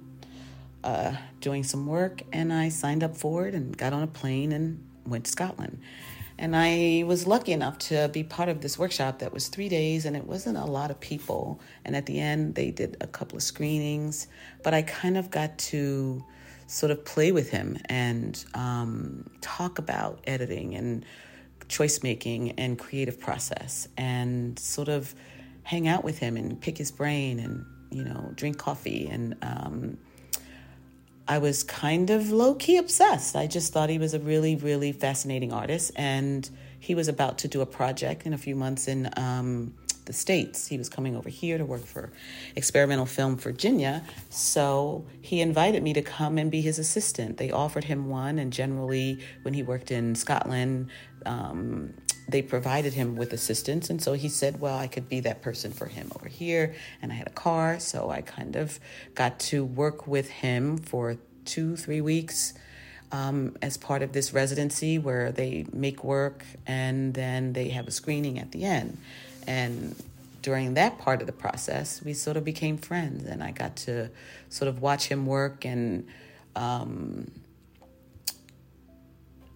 uh, 0.86 1.16
doing 1.40 1.64
some 1.64 1.86
work, 1.86 2.22
and 2.32 2.52
I 2.52 2.68
signed 2.68 3.02
up 3.02 3.16
for 3.16 3.48
it 3.48 3.54
and 3.54 3.76
got 3.76 3.92
on 3.92 4.04
a 4.04 4.06
plane 4.06 4.52
and 4.52 4.82
went 5.04 5.24
to 5.24 5.30
Scotland. 5.30 5.80
And 6.38 6.54
I 6.54 7.02
was 7.06 7.26
lucky 7.26 7.52
enough 7.52 7.78
to 7.90 8.08
be 8.12 8.22
part 8.22 8.48
of 8.48 8.60
this 8.60 8.78
workshop 8.78 9.18
that 9.18 9.32
was 9.32 9.48
three 9.48 9.68
days, 9.68 10.04
and 10.04 10.16
it 10.16 10.24
wasn't 10.24 10.58
a 10.58 10.64
lot 10.64 10.92
of 10.92 11.00
people. 11.00 11.60
And 11.84 11.96
at 11.96 12.06
the 12.06 12.20
end, 12.20 12.54
they 12.54 12.70
did 12.70 12.96
a 13.00 13.06
couple 13.08 13.36
of 13.36 13.42
screenings, 13.42 14.28
but 14.62 14.74
I 14.74 14.82
kind 14.82 15.16
of 15.16 15.30
got 15.30 15.58
to 15.58 16.24
sort 16.68 16.92
of 16.92 17.04
play 17.04 17.32
with 17.32 17.50
him 17.50 17.78
and 17.86 18.44
um, 18.54 19.28
talk 19.40 19.80
about 19.80 20.20
editing 20.24 20.76
and 20.76 21.04
choice 21.68 22.04
making 22.04 22.52
and 22.52 22.78
creative 22.78 23.18
process 23.18 23.88
and 23.96 24.56
sort 24.56 24.88
of 24.88 25.14
hang 25.64 25.88
out 25.88 26.04
with 26.04 26.18
him 26.18 26.36
and 26.36 26.60
pick 26.60 26.78
his 26.78 26.92
brain 26.92 27.40
and 27.40 27.64
you 27.90 28.04
know 28.04 28.30
drink 28.36 28.56
coffee 28.56 29.08
and 29.08 29.34
um, 29.42 29.96
I 31.28 31.38
was 31.38 31.64
kind 31.64 32.10
of 32.10 32.30
low 32.30 32.54
key 32.54 32.76
obsessed. 32.76 33.34
I 33.34 33.46
just 33.46 33.72
thought 33.72 33.90
he 33.90 33.98
was 33.98 34.14
a 34.14 34.20
really, 34.20 34.54
really 34.54 34.92
fascinating 34.92 35.52
artist, 35.52 35.90
and 35.96 36.48
he 36.78 36.94
was 36.94 37.08
about 37.08 37.38
to 37.38 37.48
do 37.48 37.60
a 37.62 37.66
project 37.66 38.26
in 38.26 38.32
a 38.32 38.38
few 38.38 38.54
months 38.54 38.86
in 38.86 39.10
um, 39.16 39.74
the 40.04 40.12
States. 40.12 40.68
He 40.68 40.78
was 40.78 40.88
coming 40.88 41.16
over 41.16 41.28
here 41.28 41.58
to 41.58 41.64
work 41.64 41.84
for 41.84 42.12
Experimental 42.54 43.06
Film 43.06 43.36
Virginia. 43.36 44.04
So 44.30 45.04
he 45.20 45.40
invited 45.40 45.82
me 45.82 45.92
to 45.94 46.02
come 46.02 46.38
and 46.38 46.50
be 46.50 46.60
his 46.60 46.78
assistant. 46.78 47.38
They 47.38 47.50
offered 47.50 47.84
him 47.84 48.08
one, 48.08 48.38
and 48.38 48.52
generally, 48.52 49.18
when 49.42 49.52
he 49.52 49.64
worked 49.64 49.90
in 49.90 50.14
Scotland, 50.14 50.90
um, 51.24 51.94
they 52.28 52.42
provided 52.42 52.94
him 52.94 53.16
with 53.16 53.32
assistance. 53.32 53.90
And 53.90 54.02
so 54.02 54.14
he 54.14 54.28
said, 54.28 54.60
Well, 54.60 54.76
I 54.76 54.86
could 54.86 55.08
be 55.08 55.20
that 55.20 55.42
person 55.42 55.72
for 55.72 55.86
him 55.86 56.10
over 56.16 56.28
here. 56.28 56.74
And 57.00 57.12
I 57.12 57.14
had 57.14 57.26
a 57.26 57.30
car. 57.30 57.78
So 57.78 58.10
I 58.10 58.20
kind 58.20 58.56
of 58.56 58.78
got 59.14 59.38
to 59.40 59.64
work 59.64 60.06
with 60.06 60.28
him 60.28 60.78
for 60.78 61.16
two, 61.44 61.76
three 61.76 62.00
weeks. 62.00 62.54
Um, 63.12 63.56
as 63.62 63.76
part 63.76 64.02
of 64.02 64.12
this 64.12 64.32
residency 64.32 64.98
where 64.98 65.30
they 65.30 65.64
make 65.72 66.02
work 66.02 66.44
and 66.66 67.14
then 67.14 67.52
they 67.52 67.68
have 67.68 67.86
a 67.86 67.92
screening 67.92 68.40
at 68.40 68.50
the 68.50 68.64
end. 68.64 68.98
And 69.46 69.94
during 70.42 70.74
that 70.74 70.98
part 70.98 71.20
of 71.20 71.26
the 71.26 71.32
process, 71.32 72.02
we 72.04 72.14
sort 72.14 72.36
of 72.36 72.44
became 72.44 72.78
friends, 72.78 73.24
and 73.24 73.42
I 73.42 73.50
got 73.50 73.74
to 73.78 74.10
sort 74.48 74.68
of 74.68 74.80
watch 74.80 75.08
him 75.08 75.26
work 75.26 75.64
and 75.64 76.06
um, 76.54 77.30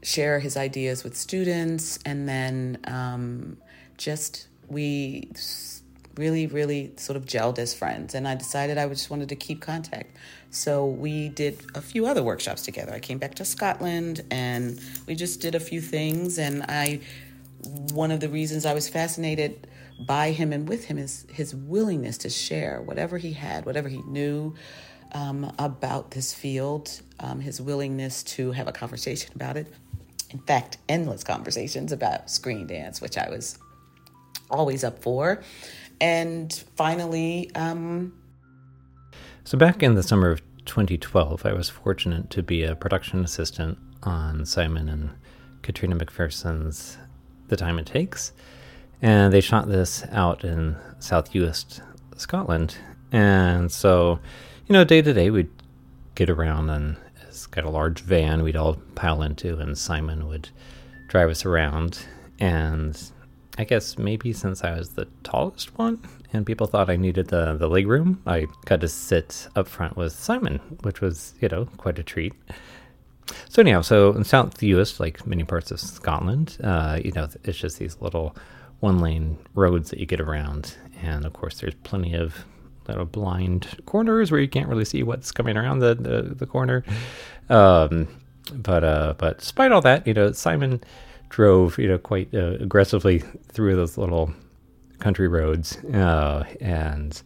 share 0.02 0.40
his 0.40 0.56
ideas 0.56 1.04
with 1.04 1.16
students, 1.16 1.98
and 2.04 2.28
then 2.28 2.78
um, 2.84 3.56
just 3.96 4.48
we 4.68 5.30
really, 6.16 6.46
really 6.46 6.92
sort 6.96 7.16
of 7.16 7.24
gelled 7.24 7.58
as 7.58 7.72
friends. 7.74 8.14
And 8.14 8.26
I 8.26 8.34
decided 8.34 8.78
I 8.78 8.88
just 8.88 9.10
wanted 9.10 9.28
to 9.30 9.36
keep 9.36 9.60
contact. 9.60 10.16
So 10.50 10.86
we 10.86 11.28
did 11.30 11.64
a 11.74 11.80
few 11.80 12.06
other 12.06 12.22
workshops 12.22 12.62
together. 12.62 12.92
I 12.92 13.00
came 13.00 13.18
back 13.18 13.34
to 13.36 13.44
Scotland 13.44 14.22
and 14.30 14.80
we 15.06 15.14
just 15.14 15.40
did 15.40 15.54
a 15.54 15.60
few 15.60 15.80
things. 15.80 16.38
And 16.38 16.64
I, 16.64 17.00
one 17.92 18.10
of 18.10 18.20
the 18.20 18.28
reasons 18.28 18.66
I 18.66 18.74
was 18.74 18.88
fascinated 18.88 19.66
by 20.06 20.32
him 20.32 20.52
and 20.52 20.68
with 20.68 20.84
him 20.84 20.98
is 20.98 21.26
his 21.32 21.54
willingness 21.54 22.18
to 22.18 22.30
share 22.30 22.82
whatever 22.82 23.18
he 23.18 23.32
had, 23.32 23.64
whatever 23.64 23.88
he 23.88 24.02
knew 24.02 24.54
um, 25.12 25.52
about 25.58 26.10
this 26.10 26.34
field, 26.34 27.00
um, 27.20 27.40
his 27.40 27.60
willingness 27.60 28.22
to 28.22 28.52
have 28.52 28.68
a 28.68 28.72
conversation 28.72 29.32
about 29.34 29.56
it. 29.56 29.72
In 30.30 30.38
fact, 30.40 30.78
endless 30.88 31.24
conversations 31.24 31.92
about 31.92 32.30
screen 32.30 32.66
dance, 32.66 33.00
which 33.00 33.18
I 33.18 33.28
was 33.28 33.58
always 34.50 34.84
up 34.84 35.02
for. 35.02 35.42
And 36.00 36.52
finally, 36.76 37.50
um, 37.54 38.12
so 39.44 39.58
back 39.58 39.82
in 39.82 39.94
the 39.94 40.02
summer 40.02 40.30
of 40.30 40.42
2012, 40.64 41.44
I 41.44 41.52
was 41.52 41.68
fortunate 41.68 42.30
to 42.30 42.42
be 42.42 42.62
a 42.62 42.76
production 42.76 43.24
assistant 43.24 43.78
on 44.02 44.46
Simon 44.46 44.88
and 44.88 45.10
Katrina 45.62 45.96
McPherson's 45.96 46.98
The 47.48 47.56
Time 47.56 47.78
It 47.78 47.86
Takes. 47.86 48.32
And 49.02 49.32
they 49.32 49.40
shot 49.40 49.68
this 49.68 50.04
out 50.12 50.44
in 50.44 50.76
southeast 50.98 51.80
Scotland. 52.16 52.76
And 53.12 53.72
so, 53.72 54.20
you 54.66 54.72
know, 54.72 54.84
day 54.84 55.02
to 55.02 55.12
day, 55.12 55.30
we'd 55.30 55.50
get 56.14 56.30
around 56.30 56.70
and 56.70 56.96
it's 57.30 57.46
got 57.46 57.64
a 57.64 57.70
large 57.70 58.00
van 58.00 58.42
we'd 58.42 58.56
all 58.56 58.74
pile 58.96 59.22
into, 59.22 59.56
and 59.56 59.78
Simon 59.78 60.26
would 60.26 60.48
drive 61.08 61.30
us 61.30 61.46
around. 61.46 62.00
And 62.40 63.00
I 63.56 63.64
guess 63.64 63.96
maybe 63.96 64.32
since 64.32 64.64
I 64.64 64.76
was 64.76 64.90
the 64.90 65.06
tallest 65.22 65.78
one 65.78 66.00
and 66.32 66.44
people 66.44 66.66
thought 66.66 66.90
I 66.90 66.96
needed 66.96 67.28
the, 67.28 67.54
the 67.56 67.68
leg 67.68 67.86
room, 67.86 68.20
I 68.26 68.46
got 68.64 68.80
to 68.80 68.88
sit 68.88 69.48
up 69.54 69.68
front 69.68 69.96
with 69.96 70.12
Simon, 70.12 70.58
which 70.82 71.00
was, 71.00 71.34
you 71.40 71.48
know, 71.48 71.66
quite 71.76 71.98
a 71.98 72.02
treat. 72.02 72.32
So 73.48 73.62
anyhow, 73.62 73.82
so 73.82 74.12
in 74.12 74.24
South 74.24 74.60
US, 74.62 74.98
like 74.98 75.24
many 75.26 75.44
parts 75.44 75.70
of 75.70 75.78
Scotland, 75.78 76.56
uh, 76.62 76.98
you 77.04 77.12
know, 77.12 77.28
it's 77.44 77.58
just 77.58 77.78
these 77.78 77.96
little 78.00 78.34
one-lane 78.80 79.38
roads 79.54 79.90
that 79.90 80.00
you 80.00 80.06
get 80.06 80.20
around, 80.20 80.76
and 81.02 81.24
of 81.24 81.32
course, 81.32 81.60
there's 81.60 81.74
plenty 81.84 82.14
of 82.14 82.44
little 82.90 83.07
blind 83.07 83.66
corners 83.87 84.31
where 84.31 84.40
you 84.40 84.48
can't 84.48 84.68
really 84.68 84.85
see 84.85 85.03
what's 85.03 85.33
coming 85.33 85.57
around 85.57 85.81
the 85.81 85.94
the, 85.94 86.35
the 86.35 86.46
corner. 86.46 86.85
Um, 87.48 88.09
but 88.53 88.85
uh, 88.85 89.14
but 89.18 89.38
despite 89.38 89.72
all 89.72 89.81
that, 89.83 90.07
you 90.07 90.14
know, 90.14 90.33
Simon 90.33 90.83
drove, 91.29 91.79
you 91.79 91.88
know, 91.88 91.98
quite 91.98 92.35
uh, 92.35 92.57
aggressively 92.61 93.18
through 93.53 93.76
those 93.76 93.96
little 93.96 94.33
country 94.98 95.29
roads, 95.29 95.76
uh, 95.87 96.44
and 96.61 97.22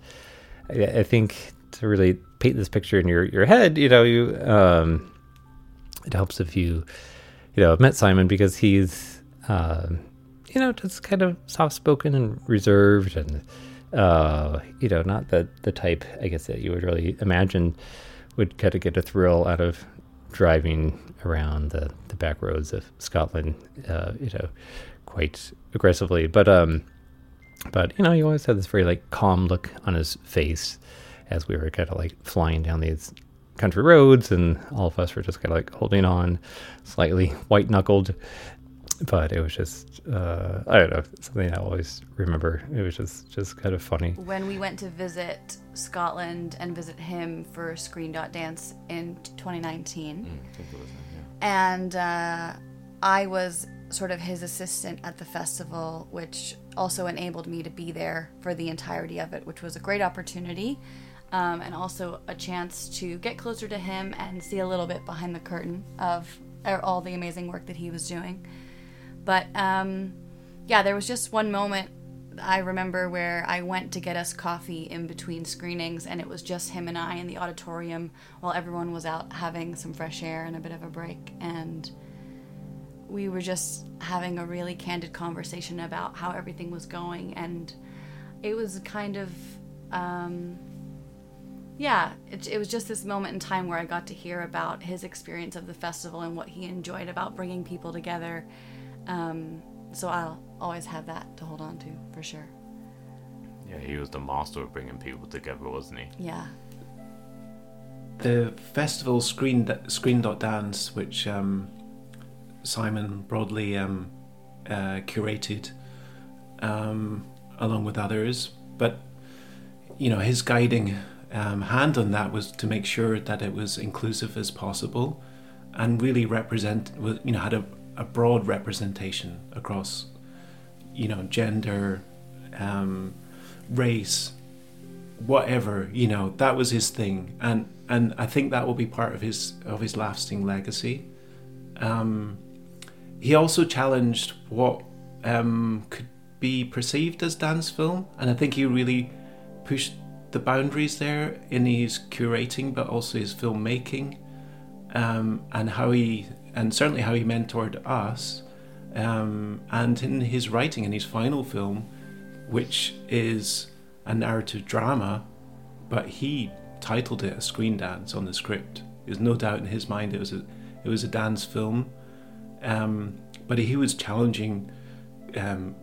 I, 0.70 0.84
I, 0.84 1.02
think 1.02 1.52
to 1.72 1.88
really 1.88 2.14
paint 2.38 2.56
this 2.56 2.68
picture 2.68 2.98
in 2.98 3.08
your 3.08 3.24
your 3.24 3.46
head, 3.46 3.78
you 3.78 3.88
know, 3.88 4.02
you 4.02 4.36
um, 4.42 5.12
it 6.04 6.12
helps 6.12 6.40
if 6.40 6.56
you 6.56 6.84
you 7.54 7.62
know 7.62 7.76
met 7.78 7.94
Simon 7.94 8.26
because 8.26 8.56
he's 8.56 9.20
uh, 9.48 9.88
you 10.48 10.60
know 10.60 10.72
just 10.72 11.02
kind 11.02 11.22
of 11.22 11.36
soft 11.46 11.74
spoken 11.74 12.14
and 12.14 12.40
reserved 12.46 13.16
and 13.16 13.42
uh, 13.94 14.60
you 14.80 14.88
know 14.88 15.02
not 15.02 15.28
the 15.28 15.48
the 15.62 15.72
type 15.72 16.04
I 16.20 16.28
guess 16.28 16.46
that 16.46 16.60
you 16.60 16.72
would 16.72 16.82
really 16.82 17.16
imagine 17.20 17.76
would 18.36 18.58
kind 18.58 18.74
of 18.74 18.80
get 18.80 18.96
a 18.96 19.02
thrill 19.02 19.46
out 19.46 19.60
of 19.60 19.84
driving 20.34 20.98
around 21.24 21.70
the, 21.70 21.90
the 22.08 22.16
back 22.16 22.42
roads 22.42 22.72
of 22.72 22.84
Scotland, 22.98 23.54
uh, 23.88 24.12
you 24.20 24.28
know, 24.34 24.48
quite 25.06 25.52
aggressively. 25.74 26.26
But 26.26 26.48
um, 26.48 26.84
but 27.72 27.92
you 27.96 28.04
know, 28.04 28.12
he 28.12 28.22
always 28.22 28.44
had 28.44 28.58
this 28.58 28.66
very 28.66 28.84
like 28.84 29.08
calm 29.10 29.46
look 29.46 29.70
on 29.86 29.94
his 29.94 30.18
face 30.24 30.78
as 31.30 31.48
we 31.48 31.56
were 31.56 31.70
kind 31.70 31.88
of 31.88 31.96
like 31.96 32.14
flying 32.24 32.62
down 32.62 32.80
these 32.80 33.14
country 33.56 33.82
roads, 33.82 34.30
and 34.32 34.58
all 34.72 34.88
of 34.88 34.98
us 34.98 35.14
were 35.14 35.22
just 35.22 35.40
kind 35.40 35.52
of 35.52 35.56
like 35.56 35.72
holding 35.72 36.04
on, 36.04 36.38
slightly 36.82 37.28
white 37.48 37.70
knuckled. 37.70 38.14
But 39.02 39.32
it 39.32 39.40
was 39.40 39.54
just 39.54 40.00
uh, 40.10 40.62
I 40.66 40.78
don't 40.78 40.90
know 40.90 41.02
something 41.20 41.52
I 41.52 41.56
always 41.56 42.02
remember. 42.16 42.62
It 42.72 42.80
was 42.80 42.96
just 42.96 43.30
just 43.30 43.56
kind 43.56 43.74
of 43.74 43.82
funny. 43.82 44.12
When 44.12 44.46
we 44.46 44.58
went 44.58 44.78
to 44.80 44.88
visit 44.90 45.56
Scotland 45.74 46.56
and 46.60 46.74
visit 46.74 46.98
him 46.98 47.44
for 47.44 47.76
Screen 47.76 48.12
Dot 48.12 48.32
Dance 48.32 48.74
in 48.88 49.16
2019, 49.36 50.24
mm, 50.24 50.28
yeah. 50.28 51.18
and 51.40 51.96
uh, 51.96 52.52
I 53.02 53.26
was 53.26 53.66
sort 53.90 54.10
of 54.10 54.20
his 54.20 54.42
assistant 54.42 55.00
at 55.04 55.18
the 55.18 55.24
festival, 55.24 56.08
which 56.10 56.56
also 56.76 57.06
enabled 57.06 57.46
me 57.46 57.62
to 57.62 57.70
be 57.70 57.92
there 57.92 58.30
for 58.40 58.54
the 58.54 58.68
entirety 58.68 59.18
of 59.20 59.32
it, 59.32 59.46
which 59.46 59.62
was 59.62 59.76
a 59.76 59.80
great 59.80 60.00
opportunity. 60.00 60.78
Um, 61.32 61.62
and 61.62 61.74
also 61.74 62.20
a 62.28 62.34
chance 62.34 62.88
to 63.00 63.18
get 63.18 63.36
closer 63.36 63.66
to 63.66 63.76
him 63.76 64.14
and 64.18 64.40
see 64.40 64.60
a 64.60 64.68
little 64.68 64.86
bit 64.86 65.04
behind 65.04 65.34
the 65.34 65.40
curtain 65.40 65.82
of 65.98 66.28
all 66.64 67.00
the 67.00 67.14
amazing 67.14 67.48
work 67.48 67.66
that 67.66 67.74
he 67.74 67.90
was 67.90 68.08
doing. 68.08 68.46
But 69.24 69.46
um, 69.54 70.14
yeah, 70.66 70.82
there 70.82 70.94
was 70.94 71.06
just 71.06 71.32
one 71.32 71.50
moment 71.50 71.90
I 72.40 72.58
remember 72.58 73.08
where 73.08 73.44
I 73.46 73.62
went 73.62 73.92
to 73.92 74.00
get 74.00 74.16
us 74.16 74.32
coffee 74.32 74.82
in 74.84 75.06
between 75.06 75.44
screenings, 75.44 76.06
and 76.06 76.20
it 76.20 76.28
was 76.28 76.42
just 76.42 76.70
him 76.70 76.88
and 76.88 76.98
I 76.98 77.16
in 77.16 77.26
the 77.26 77.38
auditorium 77.38 78.10
while 78.40 78.52
everyone 78.52 78.92
was 78.92 79.06
out 79.06 79.32
having 79.32 79.74
some 79.76 79.92
fresh 79.92 80.22
air 80.22 80.44
and 80.44 80.56
a 80.56 80.60
bit 80.60 80.72
of 80.72 80.82
a 80.82 80.88
break. 80.88 81.32
And 81.40 81.90
we 83.08 83.28
were 83.28 83.40
just 83.40 83.86
having 84.00 84.38
a 84.38 84.46
really 84.46 84.74
candid 84.74 85.12
conversation 85.12 85.80
about 85.80 86.16
how 86.16 86.32
everything 86.32 86.70
was 86.70 86.86
going. 86.86 87.34
And 87.34 87.72
it 88.42 88.54
was 88.54 88.80
kind 88.80 89.16
of, 89.16 89.30
um, 89.92 90.58
yeah, 91.78 92.12
it, 92.30 92.48
it 92.48 92.58
was 92.58 92.68
just 92.68 92.88
this 92.88 93.04
moment 93.04 93.34
in 93.34 93.40
time 93.40 93.68
where 93.68 93.78
I 93.78 93.84
got 93.84 94.06
to 94.08 94.14
hear 94.14 94.42
about 94.42 94.82
his 94.82 95.04
experience 95.04 95.56
of 95.56 95.66
the 95.66 95.74
festival 95.74 96.22
and 96.22 96.36
what 96.36 96.48
he 96.48 96.64
enjoyed 96.64 97.08
about 97.08 97.36
bringing 97.36 97.62
people 97.62 97.92
together. 97.92 98.46
Um, 99.06 99.62
so 99.92 100.08
I'll 100.08 100.42
always 100.60 100.86
have 100.86 101.06
that 101.06 101.36
to 101.36 101.44
hold 101.44 101.60
on 101.60 101.78
to 101.78 101.86
for 102.12 102.22
sure. 102.22 102.46
Yeah, 103.68 103.78
he 103.78 103.96
was 103.96 104.10
the 104.10 104.20
master 104.20 104.62
of 104.62 104.72
bringing 104.72 104.98
people 104.98 105.26
together, 105.26 105.68
wasn't 105.68 106.00
he? 106.00 106.06
Yeah. 106.18 106.46
The 108.18 108.52
festival 108.72 109.20
Screen 109.20 109.78
Screen 109.88 110.20
Dot 110.20 110.40
Dance, 110.40 110.94
which 110.94 111.26
um, 111.26 111.68
Simon 112.62 113.24
broadly 113.26 113.76
um, 113.76 114.10
uh, 114.66 115.00
curated 115.06 115.70
um, 116.60 117.26
along 117.58 117.84
with 117.84 117.98
others, 117.98 118.50
but 118.78 118.98
you 119.98 120.10
know 120.10 120.18
his 120.18 120.42
guiding 120.42 120.96
um, 121.32 121.62
hand 121.62 121.98
on 121.98 122.12
that 122.12 122.32
was 122.32 122.52
to 122.52 122.66
make 122.66 122.86
sure 122.86 123.18
that 123.18 123.42
it 123.42 123.52
was 123.52 123.78
inclusive 123.78 124.36
as 124.36 124.50
possible, 124.50 125.22
and 125.74 126.00
really 126.00 126.24
represent 126.24 126.92
you 127.24 127.32
know 127.32 127.40
had 127.40 127.54
a, 127.54 127.64
a 127.96 128.04
broad 128.04 128.46
representation 128.46 129.40
across 129.52 130.06
you 130.94 131.08
know 131.08 131.22
gender, 131.24 132.02
um, 132.58 133.14
race, 133.70 134.32
whatever 135.26 135.90
you 135.92 136.06
know 136.06 136.34
that 136.36 136.56
was 136.56 136.70
his 136.70 136.90
thing, 136.90 137.36
and 137.40 137.68
and 137.88 138.14
I 138.16 138.26
think 138.26 138.50
that 138.50 138.66
will 138.66 138.74
be 138.74 138.86
part 138.86 139.14
of 139.14 139.20
his 139.20 139.54
of 139.64 139.80
his 139.80 139.96
lasting 139.96 140.44
legacy. 140.44 141.06
Um, 141.76 142.38
he 143.20 143.34
also 143.34 143.64
challenged 143.64 144.32
what 144.48 144.82
um, 145.24 145.86
could 145.90 146.08
be 146.40 146.64
perceived 146.64 147.22
as 147.22 147.34
dance 147.34 147.70
film, 147.70 148.06
and 148.18 148.30
I 148.30 148.34
think 148.34 148.54
he 148.54 148.66
really 148.66 149.10
pushed 149.64 149.94
the 150.30 150.38
boundaries 150.38 150.98
there 150.98 151.40
in 151.50 151.64
his 151.64 151.98
curating, 152.10 152.74
but 152.74 152.88
also 152.88 153.18
his 153.18 153.34
filmmaking, 153.34 154.18
um, 154.94 155.44
and 155.52 155.70
how 155.70 155.90
he 155.90 156.26
and 156.54 156.72
certainly 156.72 157.02
how 157.02 157.14
he 157.14 157.24
mentored 157.24 157.84
us, 157.86 158.42
um, 158.94 159.60
and 159.70 160.02
in 160.02 160.20
his 160.20 160.48
writing 160.48 160.84
in 160.84 160.92
his 160.92 161.04
final 161.04 161.42
film, 161.42 161.88
which 162.48 162.94
is 163.08 163.68
a 164.06 164.14
narrative 164.14 164.64
drama, 164.64 165.24
but 165.88 166.06
he 166.06 166.50
titled 166.80 167.24
it 167.24 167.32
a 167.32 167.40
screen 167.40 167.76
dance 167.76 168.14
on 168.14 168.24
the 168.24 168.34
script. 168.34 168.82
There's 169.04 169.20
no 169.20 169.34
doubt 169.34 169.58
in 169.58 169.66
his 169.66 169.88
mind 169.88 170.14
it 170.14 170.20
was 170.20 170.32
a 170.32 170.44
it 170.84 170.88
was 170.88 171.02
a 171.02 171.08
dance 171.08 171.44
film 171.44 171.90
um, 172.64 173.18
but 173.46 173.58
he 173.58 173.76
was 173.76 173.94
challenging 173.94 174.72
um, 175.36 175.76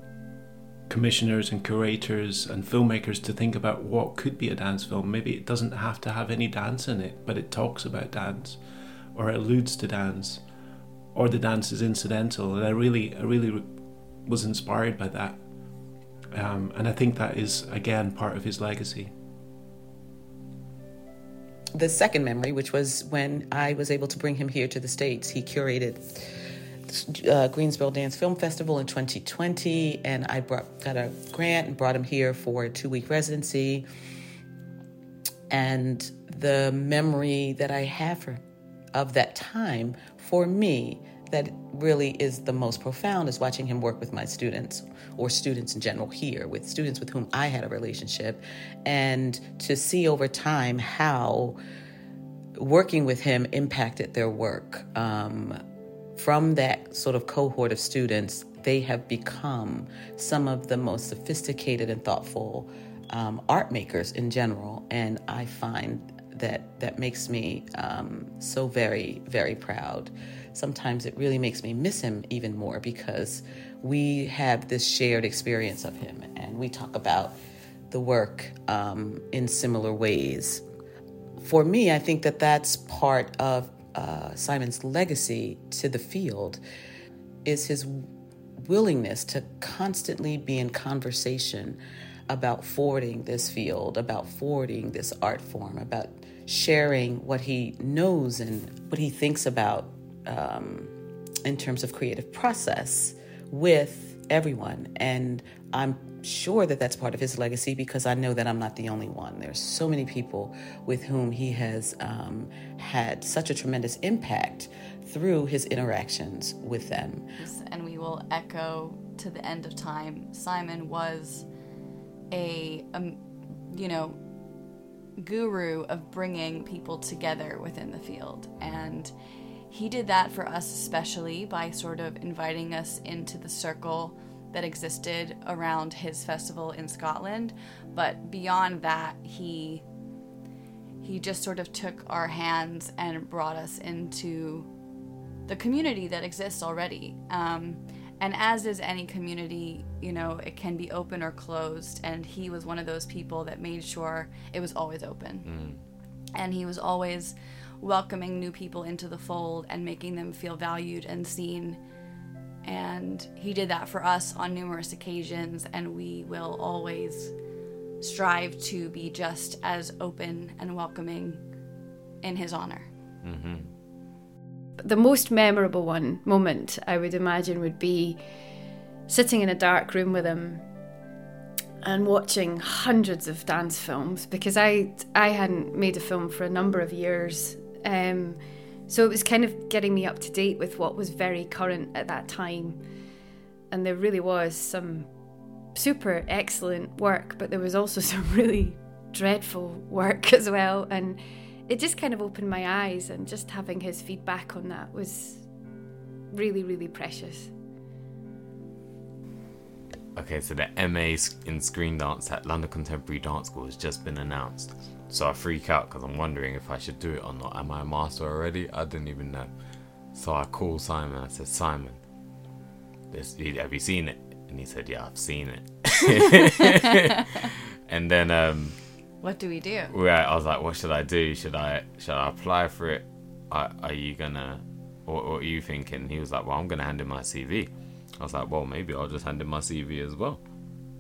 commissioners 0.89 1.51
and 1.51 1.63
curators 1.63 2.47
and 2.47 2.65
filmmakers 2.65 3.21
to 3.23 3.31
think 3.31 3.55
about 3.55 3.83
what 3.83 4.17
could 4.17 4.37
be 4.37 4.49
a 4.49 4.55
dance 4.55 4.83
film. 4.83 5.09
Maybe 5.11 5.35
it 5.35 5.45
doesn't 5.45 5.71
have 5.71 6.01
to 6.01 6.11
have 6.11 6.31
any 6.31 6.47
dance 6.47 6.87
in 6.87 6.99
it, 6.99 7.25
but 7.25 7.37
it 7.37 7.51
talks 7.51 7.85
about 7.85 8.11
dance 8.11 8.57
or 9.15 9.29
alludes 9.29 9.75
to 9.77 9.87
dance 9.87 10.39
or 11.13 11.27
the 11.27 11.39
dance 11.39 11.71
is 11.71 11.81
incidental. 11.81 12.55
And 12.55 12.65
I 12.65 12.69
really, 12.69 13.15
I 13.15 13.21
really 13.21 13.63
was 14.27 14.45
inspired 14.45 14.97
by 14.97 15.09
that. 15.09 15.35
Um, 16.33 16.71
and 16.75 16.87
I 16.87 16.93
think 16.93 17.17
that 17.17 17.37
is, 17.37 17.67
again, 17.71 18.11
part 18.11 18.37
of 18.37 18.43
his 18.43 18.61
legacy 18.61 19.11
the 21.73 21.89
second 21.89 22.23
memory, 22.23 22.51
which 22.51 22.73
was 22.73 23.05
when 23.05 23.47
I 23.51 23.73
was 23.73 23.91
able 23.91 24.07
to 24.07 24.17
bring 24.17 24.35
him 24.35 24.49
here 24.49 24.67
to 24.67 24.79
the 24.79 24.87
States, 24.87 25.29
he 25.29 25.41
curated 25.41 25.97
uh, 27.29 27.47
Greensboro 27.47 27.91
Dance 27.91 28.15
Film 28.15 28.35
Festival 28.35 28.79
in 28.79 28.87
2020, 28.87 30.01
and 30.03 30.25
I 30.27 30.41
brought, 30.41 30.81
got 30.81 30.97
a 30.97 31.09
grant 31.31 31.67
and 31.67 31.77
brought 31.77 31.95
him 31.95 32.03
here 32.03 32.33
for 32.33 32.65
a 32.65 32.69
two 32.69 32.89
week 32.89 33.09
residency. 33.09 33.85
And 35.49 36.09
the 36.37 36.71
memory 36.73 37.53
that 37.53 37.71
I 37.71 37.81
have 37.81 38.19
for, 38.19 38.37
of 38.93 39.13
that 39.13 39.35
time 39.35 39.95
for 40.17 40.45
me 40.45 40.99
that 41.31 41.49
really 41.73 42.11
is 42.11 42.41
the 42.41 42.51
most 42.51 42.81
profound 42.81 43.29
is 43.29 43.39
watching 43.39 43.65
him 43.65 43.79
work 43.79 43.99
with 43.99 44.11
my 44.11 44.25
students 44.25 44.83
or 45.15 45.29
students 45.29 45.75
in 45.75 45.81
general 45.81 46.09
here 46.09 46.47
with 46.47 46.67
students 46.67 46.99
with 46.99 47.09
whom 47.09 47.27
I 47.31 47.47
had 47.47 47.63
a 47.63 47.69
relationship 47.69 48.43
and 48.85 49.39
to 49.59 49.75
see 49.77 50.07
over 50.07 50.27
time 50.27 50.77
how 50.77 51.55
working 52.57 53.05
with 53.05 53.21
him 53.21 53.47
impacted 53.53 54.13
their 54.13 54.29
work 54.29 54.83
um, 54.97 55.57
from 56.17 56.53
that 56.55 56.95
sort 56.95 57.15
of 57.15 57.25
cohort 57.25 57.71
of 57.71 57.79
students, 57.79 58.45
they 58.61 58.79
have 58.81 59.07
become 59.07 59.87
some 60.17 60.47
of 60.47 60.67
the 60.67 60.77
most 60.77 61.09
sophisticated 61.09 61.89
and 61.89 62.03
thoughtful 62.05 62.69
um, 63.09 63.41
art 63.49 63.71
makers 63.71 64.11
in 64.11 64.29
general. 64.29 64.85
And 64.91 65.19
I 65.27 65.45
find 65.45 66.10
that 66.41 66.79
that 66.79 66.99
makes 66.99 67.29
me 67.29 67.65
um, 67.75 68.27
so 68.39 68.67
very, 68.67 69.21
very 69.27 69.55
proud. 69.55 70.11
Sometimes 70.53 71.05
it 71.05 71.15
really 71.17 71.37
makes 71.37 71.63
me 71.63 71.73
miss 71.73 72.01
him 72.01 72.23
even 72.29 72.55
more 72.55 72.79
because 72.79 73.43
we 73.81 74.25
have 74.25 74.67
this 74.67 74.85
shared 74.85 75.23
experience 75.23 75.85
of 75.85 75.95
him 75.95 76.23
and 76.35 76.57
we 76.57 76.69
talk 76.69 76.95
about 76.95 77.33
the 77.91 77.99
work 77.99 78.51
um, 78.67 79.21
in 79.31 79.47
similar 79.47 79.93
ways. 79.93 80.61
For 81.43 81.63
me, 81.63 81.91
I 81.91 81.99
think 81.99 82.21
that 82.23 82.39
that's 82.39 82.77
part 82.77 83.35
of 83.39 83.69
uh, 83.95 84.35
Simon's 84.35 84.83
legacy 84.83 85.57
to 85.71 85.89
the 85.89 85.99
field 85.99 86.59
is 87.45 87.65
his 87.65 87.85
willingness 88.67 89.23
to 89.25 89.43
constantly 89.59 90.37
be 90.37 90.59
in 90.59 90.69
conversation 90.69 91.77
about 92.29 92.63
forwarding 92.63 93.23
this 93.23 93.49
field, 93.49 93.97
about 93.97 94.27
forwarding 94.27 94.91
this 94.91 95.13
art 95.21 95.41
form, 95.41 95.77
about 95.77 96.07
sharing 96.51 97.25
what 97.25 97.39
he 97.39 97.75
knows 97.79 98.41
and 98.41 98.91
what 98.91 98.99
he 98.99 99.09
thinks 99.09 99.45
about 99.45 99.89
um, 100.27 100.85
in 101.45 101.55
terms 101.55 101.83
of 101.83 101.93
creative 101.93 102.31
process 102.33 103.15
with 103.51 104.17
everyone. 104.29 104.91
And 104.97 105.41
I'm 105.71 106.23
sure 106.23 106.65
that 106.65 106.77
that's 106.77 106.95
part 106.95 107.13
of 107.13 107.21
his 107.21 107.37
legacy 107.37 107.73
because 107.73 108.05
I 108.05 108.15
know 108.15 108.33
that 108.33 108.47
I'm 108.47 108.59
not 108.59 108.75
the 108.75 108.89
only 108.89 109.07
one. 109.07 109.39
There's 109.39 109.59
so 109.59 109.87
many 109.87 110.05
people 110.05 110.53
with 110.85 111.03
whom 111.03 111.31
he 111.31 111.53
has 111.53 111.95
um, 112.01 112.49
had 112.77 113.23
such 113.23 113.49
a 113.49 113.53
tremendous 113.53 113.95
impact 113.97 114.67
through 115.05 115.45
his 115.45 115.65
interactions 115.65 116.53
with 116.55 116.89
them. 116.89 117.27
And 117.67 117.85
we 117.85 117.97
will 117.97 118.25
echo 118.29 118.97
to 119.17 119.29
the 119.29 119.43
end 119.45 119.65
of 119.65 119.75
time. 119.75 120.33
Simon 120.33 120.89
was 120.89 121.45
a, 122.33 122.85
um, 122.93 123.17
you 123.75 123.87
know, 123.87 124.13
guru 125.23 125.83
of 125.83 126.11
bringing 126.11 126.63
people 126.63 126.97
together 126.97 127.59
within 127.61 127.91
the 127.91 127.99
field. 127.99 128.47
And 128.61 129.11
he 129.69 129.87
did 129.87 130.07
that 130.07 130.31
for 130.31 130.47
us, 130.47 130.71
especially 130.71 131.45
by 131.45 131.71
sort 131.71 131.99
of 131.99 132.17
inviting 132.17 132.73
us 132.73 132.99
into 133.05 133.37
the 133.37 133.49
circle 133.49 134.17
that 134.51 134.63
existed 134.63 135.37
around 135.47 135.93
his 135.93 136.23
festival 136.23 136.71
in 136.71 136.87
Scotland. 136.87 137.53
But 137.93 138.31
beyond 138.31 138.81
that, 138.81 139.15
he 139.23 139.83
he 141.01 141.19
just 141.19 141.41
sort 141.41 141.57
of 141.59 141.73
took 141.73 142.03
our 142.07 142.27
hands 142.27 142.91
and 142.97 143.27
brought 143.29 143.55
us 143.55 143.79
into 143.79 144.63
the 145.47 145.55
community 145.55 146.07
that 146.07 146.23
exists 146.23 146.61
already. 146.61 147.15
Um, 147.31 147.75
and 148.21 148.35
as 148.37 148.67
is 148.67 148.79
any 148.79 149.07
community, 149.07 149.83
you 149.99 150.13
know, 150.13 150.39
it 150.43 150.55
can 150.55 150.77
be 150.77 150.91
open 150.91 151.23
or 151.23 151.31
closed. 151.31 152.01
And 152.03 152.23
he 152.23 152.51
was 152.51 152.67
one 152.67 152.77
of 152.77 152.85
those 152.85 153.07
people 153.07 153.43
that 153.45 153.59
made 153.59 153.83
sure 153.83 154.29
it 154.53 154.59
was 154.59 154.73
always 154.73 155.01
open. 155.01 155.75
Mm. 156.29 156.35
And 156.39 156.53
he 156.53 156.67
was 156.67 156.77
always 156.77 157.33
welcoming 157.81 158.39
new 158.39 158.51
people 158.51 158.83
into 158.83 159.07
the 159.07 159.17
fold 159.17 159.65
and 159.69 159.83
making 159.83 160.15
them 160.15 160.33
feel 160.33 160.55
valued 160.55 161.05
and 161.05 161.25
seen. 161.25 161.75
And 162.63 163.27
he 163.33 163.53
did 163.53 163.69
that 163.69 163.89
for 163.89 164.05
us 164.05 164.35
on 164.35 164.53
numerous 164.53 164.93
occasions, 164.93 165.65
and 165.73 165.95
we 165.95 166.23
will 166.27 166.57
always 166.59 167.31
strive 168.01 168.55
to 168.65 168.89
be 168.89 169.09
just 169.09 169.57
as 169.63 169.93
open 169.99 170.51
and 170.59 170.75
welcoming 170.75 171.35
in 172.21 172.35
his 172.35 172.53
honor. 172.53 172.83
Mm-hmm 173.25 173.70
the 174.83 174.95
most 174.95 175.31
memorable 175.31 175.85
one 175.85 176.19
moment 176.25 176.79
I 176.87 176.97
would 176.97 177.13
imagine 177.13 177.59
would 177.59 177.79
be 177.79 178.17
sitting 179.07 179.41
in 179.41 179.49
a 179.49 179.55
dark 179.55 179.93
room 179.93 180.13
with 180.13 180.25
him 180.25 180.59
and 181.83 182.05
watching 182.05 182.57
hundreds 182.57 183.27
of 183.27 183.45
dance 183.45 183.79
films 183.79 184.25
because 184.25 184.57
I 184.57 184.93
I 185.15 185.29
hadn't 185.29 185.75
made 185.75 185.97
a 185.97 185.99
film 185.99 186.29
for 186.29 186.43
a 186.43 186.49
number 186.49 186.79
of 186.79 186.93
years. 186.93 187.57
Um, 187.85 188.35
so 188.87 189.05
it 189.05 189.09
was 189.09 189.23
kind 189.23 189.43
of 189.43 189.69
getting 189.69 189.95
me 189.95 190.05
up 190.05 190.19
to 190.19 190.31
date 190.31 190.59
with 190.59 190.77
what 190.77 190.95
was 190.95 191.09
very 191.09 191.45
current 191.45 191.95
at 191.95 192.07
that 192.09 192.27
time. 192.27 192.79
And 193.71 193.85
there 193.85 193.95
really 193.95 194.19
was 194.19 194.55
some 194.55 195.05
super 195.75 196.25
excellent 196.27 196.99
work, 196.99 197.37
but 197.37 197.49
there 197.49 197.59
was 197.59 197.73
also 197.73 198.01
some 198.11 198.29
really 198.33 198.75
dreadful 199.11 199.69
work 199.89 200.33
as 200.33 200.49
well. 200.49 200.87
And 200.89 201.19
it 201.69 201.79
just 201.79 201.97
kind 201.97 202.13
of 202.13 202.21
opened 202.21 202.49
my 202.49 202.85
eyes, 202.85 203.09
and 203.09 203.27
just 203.27 203.49
having 203.49 203.79
his 203.79 204.01
feedback 204.01 204.55
on 204.55 204.69
that 204.69 204.93
was 204.93 205.37
really, 206.33 206.63
really 206.63 206.87
precious. 206.87 207.49
Okay, 210.17 210.41
so 210.41 210.53
the 210.53 210.67
MA 210.89 211.15
in 211.45 211.61
screen 211.61 211.97
dance 211.97 212.31
at 212.31 212.45
London 212.45 212.69
Contemporary 212.69 213.19
Dance 213.19 213.47
School 213.47 213.65
has 213.65 213.77
just 213.77 214.03
been 214.03 214.17
announced. 214.17 214.73
So 215.07 215.27
I 215.27 215.33
freak 215.33 215.69
out 215.69 215.89
because 215.89 216.03
I'm 216.03 216.17
wondering 216.17 216.55
if 216.55 216.69
I 216.69 216.77
should 216.77 216.99
do 216.99 217.11
it 217.11 217.23
or 217.23 217.33
not. 217.33 217.55
Am 217.55 217.71
I 217.71 217.81
a 217.81 217.85
master 217.85 218.25
already? 218.25 218.69
I 218.71 218.83
didn't 218.85 219.07
even 219.07 219.31
know. 219.31 219.47
So 220.13 220.33
I 220.33 220.43
call 220.45 220.79
Simon. 220.79 221.17
I 221.17 221.27
said, 221.27 221.47
Simon, 221.47 221.93
this, 223.11 223.35
have 223.37 223.73
you 223.73 223.79
seen 223.79 224.09
it? 224.09 224.17
And 224.49 224.59
he 224.59 224.65
said, 224.65 224.89
Yeah, 224.89 225.05
I've 225.05 225.17
seen 225.17 225.49
it. 225.49 227.27
and 227.89 228.11
then 228.11 228.31
um, 228.31 228.71
what 229.21 229.37
do 229.37 229.49
we 229.49 229.59
do? 229.59 229.83
Right, 229.91 230.25
I 230.25 230.35
was 230.35 230.45
like, 230.45 230.61
what 230.61 230.75
should 230.75 230.91
I 230.91 231.03
do? 231.03 231.33
Should 231.35 231.55
I 231.55 231.83
should 231.97 232.15
I 232.15 232.29
apply 232.29 232.67
for 232.67 232.89
it? 232.89 233.05
Are, 233.51 233.71
are 233.83 233.93
you 233.93 234.15
gonna? 234.15 234.59
What, 235.05 235.25
what 235.25 235.41
are 235.41 235.45
you 235.45 235.61
thinking? 235.61 236.09
He 236.09 236.19
was 236.19 236.31
like, 236.31 236.45
well, 236.45 236.57
I'm 236.57 236.67
gonna 236.67 236.83
hand 236.83 237.01
in 237.01 237.07
my 237.07 237.21
CV. 237.21 237.69
I 238.19 238.23
was 238.23 238.33
like, 238.33 238.49
well, 238.49 238.65
maybe 238.65 238.93
I'll 238.93 239.07
just 239.07 239.25
hand 239.25 239.41
in 239.41 239.47
my 239.47 239.59
CV 239.59 240.05
as 240.05 240.15
well. 240.15 240.39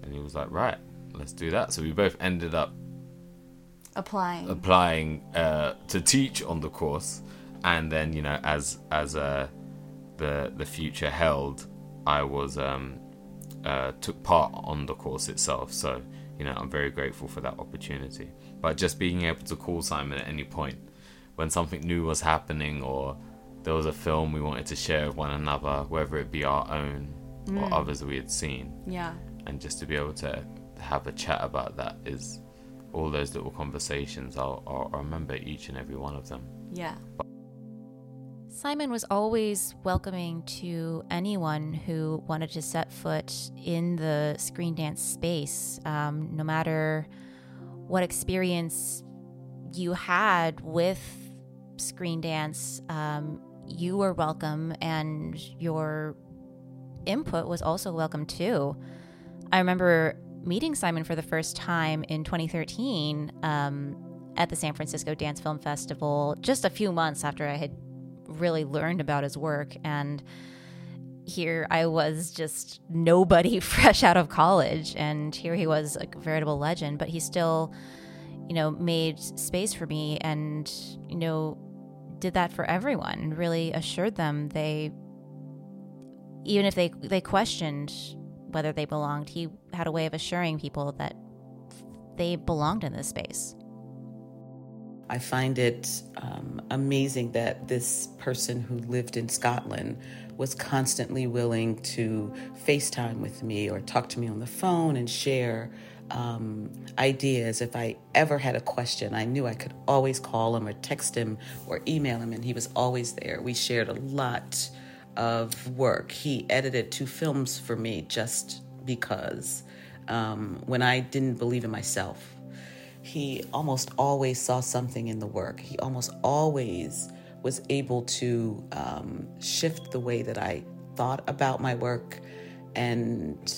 And 0.03 0.13
he 0.13 0.19
was 0.19 0.35
like, 0.35 0.49
right, 0.51 0.77
let's 1.13 1.33
do 1.33 1.51
that. 1.51 1.73
So 1.73 1.81
we 1.81 1.91
both 1.91 2.15
ended 2.19 2.55
up 2.55 2.73
applying 3.95 4.49
applying 4.49 5.23
uh, 5.35 5.73
to 5.87 5.99
teach 5.99 6.43
on 6.43 6.59
the 6.59 6.69
course, 6.69 7.21
and 7.63 7.91
then 7.91 8.13
you 8.13 8.21
know, 8.21 8.39
as 8.43 8.77
as 8.91 9.15
uh, 9.15 9.47
the 10.17 10.53
the 10.55 10.65
future 10.65 11.09
held, 11.09 11.65
I 12.05 12.21
was 12.21 12.59
um, 12.59 12.99
uh, 13.65 13.93
took 13.99 14.21
part 14.23 14.51
on 14.53 14.85
the 14.85 14.93
course 14.93 15.27
itself. 15.27 15.73
So 15.73 16.01
you 16.41 16.45
know, 16.45 16.55
I'm 16.57 16.71
very 16.71 16.89
grateful 16.89 17.27
for 17.27 17.39
that 17.41 17.59
opportunity. 17.59 18.31
But 18.61 18.75
just 18.75 18.97
being 18.97 19.25
able 19.25 19.43
to 19.43 19.55
call 19.55 19.83
Simon 19.83 20.17
at 20.17 20.27
any 20.27 20.43
point 20.43 20.79
when 21.35 21.51
something 21.51 21.81
new 21.81 22.03
was 22.03 22.19
happening 22.19 22.81
or 22.81 23.15
there 23.61 23.75
was 23.75 23.85
a 23.85 23.93
film 23.93 24.33
we 24.33 24.41
wanted 24.41 24.65
to 24.65 24.75
share 24.75 25.05
with 25.05 25.17
one 25.17 25.29
another, 25.29 25.85
whether 25.87 26.17
it 26.17 26.31
be 26.31 26.43
our 26.43 26.67
own 26.71 27.13
mm. 27.45 27.61
or 27.61 27.71
others 27.71 28.03
we 28.03 28.15
had 28.15 28.31
seen. 28.31 28.73
Yeah. 28.87 29.13
And 29.45 29.61
just 29.61 29.77
to 29.81 29.85
be 29.85 29.95
able 29.95 30.13
to 30.13 30.43
have 30.79 31.05
a 31.05 31.11
chat 31.11 31.41
about 31.43 31.77
that 31.77 31.97
is 32.05 32.41
all 32.91 33.11
those 33.11 33.35
little 33.35 33.51
conversations. 33.51 34.35
I'll, 34.35 34.63
I'll 34.65 34.99
remember 34.99 35.35
each 35.35 35.69
and 35.69 35.77
every 35.77 35.95
one 35.95 36.15
of 36.15 36.27
them. 36.27 36.41
Yeah. 36.73 36.95
Simon 38.61 38.91
was 38.91 39.03
always 39.09 39.73
welcoming 39.83 40.43
to 40.43 41.03
anyone 41.09 41.73
who 41.73 42.23
wanted 42.27 42.51
to 42.51 42.61
set 42.61 42.91
foot 42.91 43.33
in 43.57 43.95
the 43.95 44.35
screen 44.37 44.75
dance 44.75 45.01
space, 45.01 45.79
um, 45.83 46.29
no 46.35 46.43
matter 46.43 47.07
what 47.87 48.03
experience 48.03 49.01
you 49.73 49.93
had 49.93 50.61
with 50.61 51.01
screen 51.77 52.21
dance. 52.21 52.83
Um, 52.87 53.41
you 53.65 53.97
were 53.97 54.13
welcome, 54.13 54.75
and 54.79 55.35
your 55.59 56.15
input 57.07 57.47
was 57.47 57.63
also 57.63 57.91
welcome 57.91 58.27
too. 58.27 58.77
I 59.51 59.57
remember 59.57 60.19
meeting 60.43 60.75
Simon 60.75 61.03
for 61.03 61.15
the 61.15 61.23
first 61.23 61.55
time 61.55 62.03
in 62.09 62.23
2013 62.23 63.31
um, 63.41 63.97
at 64.37 64.49
the 64.49 64.55
San 64.55 64.73
Francisco 64.75 65.15
Dance 65.15 65.39
Film 65.39 65.57
Festival, 65.57 66.35
just 66.41 66.63
a 66.63 66.69
few 66.69 66.91
months 66.91 67.23
after 67.23 67.47
I 67.47 67.55
had 67.55 67.71
really 68.31 68.65
learned 68.65 69.01
about 69.01 69.23
his 69.23 69.37
work. 69.37 69.75
And 69.83 70.23
here 71.25 71.67
I 71.69 71.85
was 71.85 72.31
just 72.31 72.81
nobody 72.89 73.59
fresh 73.59 74.03
out 74.03 74.17
of 74.17 74.29
college. 74.29 74.95
And 74.95 75.35
here 75.35 75.55
he 75.55 75.67
was 75.67 75.97
a 75.97 76.07
veritable 76.19 76.57
legend, 76.57 76.97
but 76.97 77.09
he 77.09 77.19
still, 77.19 77.73
you 78.47 78.55
know, 78.55 78.71
made 78.71 79.19
space 79.19 79.73
for 79.73 79.85
me 79.85 80.17
and, 80.21 80.71
you 81.09 81.17
know, 81.17 81.57
did 82.19 82.35
that 82.35 82.53
for 82.53 82.65
everyone 82.65 83.33
really 83.35 83.71
assured 83.73 84.15
them 84.15 84.49
they, 84.49 84.91
even 86.45 86.65
if 86.65 86.75
they, 86.75 86.91
they 87.01 87.21
questioned 87.21 87.91
whether 88.51 88.71
they 88.71 88.85
belonged, 88.85 89.29
he 89.29 89.49
had 89.73 89.87
a 89.87 89.91
way 89.91 90.05
of 90.05 90.13
assuring 90.13 90.59
people 90.59 90.91
that 90.93 91.15
they 92.17 92.35
belonged 92.35 92.83
in 92.83 92.93
this 92.93 93.07
space. 93.07 93.55
I 95.11 95.19
find 95.19 95.59
it 95.59 96.03
um, 96.15 96.61
amazing 96.71 97.33
that 97.33 97.67
this 97.67 98.07
person 98.17 98.61
who 98.61 98.77
lived 98.77 99.17
in 99.17 99.27
Scotland 99.27 99.99
was 100.37 100.55
constantly 100.55 101.27
willing 101.27 101.81
to 101.81 102.33
FaceTime 102.65 103.17
with 103.17 103.43
me 103.43 103.69
or 103.69 103.81
talk 103.81 104.07
to 104.09 104.19
me 104.21 104.29
on 104.29 104.39
the 104.39 104.47
phone 104.47 104.95
and 104.95 105.09
share 105.09 105.69
um, 106.11 106.71
ideas. 106.97 107.59
If 107.59 107.75
I 107.75 107.97
ever 108.15 108.37
had 108.37 108.55
a 108.55 108.61
question, 108.61 109.13
I 109.13 109.25
knew 109.25 109.45
I 109.47 109.53
could 109.53 109.73
always 109.85 110.17
call 110.17 110.55
him 110.55 110.65
or 110.65 110.71
text 110.71 111.13
him 111.13 111.37
or 111.67 111.81
email 111.85 112.17
him, 112.17 112.31
and 112.31 112.43
he 112.43 112.53
was 112.53 112.69
always 112.73 113.11
there. 113.11 113.41
We 113.41 113.53
shared 113.53 113.89
a 113.89 113.95
lot 113.95 114.69
of 115.17 115.67
work. 115.77 116.09
He 116.09 116.45
edited 116.49 116.89
two 116.89 117.05
films 117.05 117.59
for 117.59 117.75
me 117.75 118.05
just 118.07 118.61
because 118.85 119.63
um, 120.07 120.63
when 120.67 120.81
I 120.81 121.01
didn't 121.01 121.35
believe 121.35 121.65
in 121.65 121.71
myself 121.71 122.25
he 123.01 123.43
almost 123.53 123.91
always 123.97 124.39
saw 124.39 124.59
something 124.59 125.07
in 125.07 125.19
the 125.19 125.27
work. 125.27 125.59
He 125.59 125.77
almost 125.79 126.11
always 126.23 127.09
was 127.43 127.61
able 127.69 128.03
to 128.03 128.63
um, 128.73 129.27
shift 129.39 129.91
the 129.91 129.99
way 129.99 130.21
that 130.21 130.37
I 130.37 130.63
thought 130.95 131.23
about 131.27 131.59
my 131.59 131.75
work. 131.75 132.19
And 132.75 133.53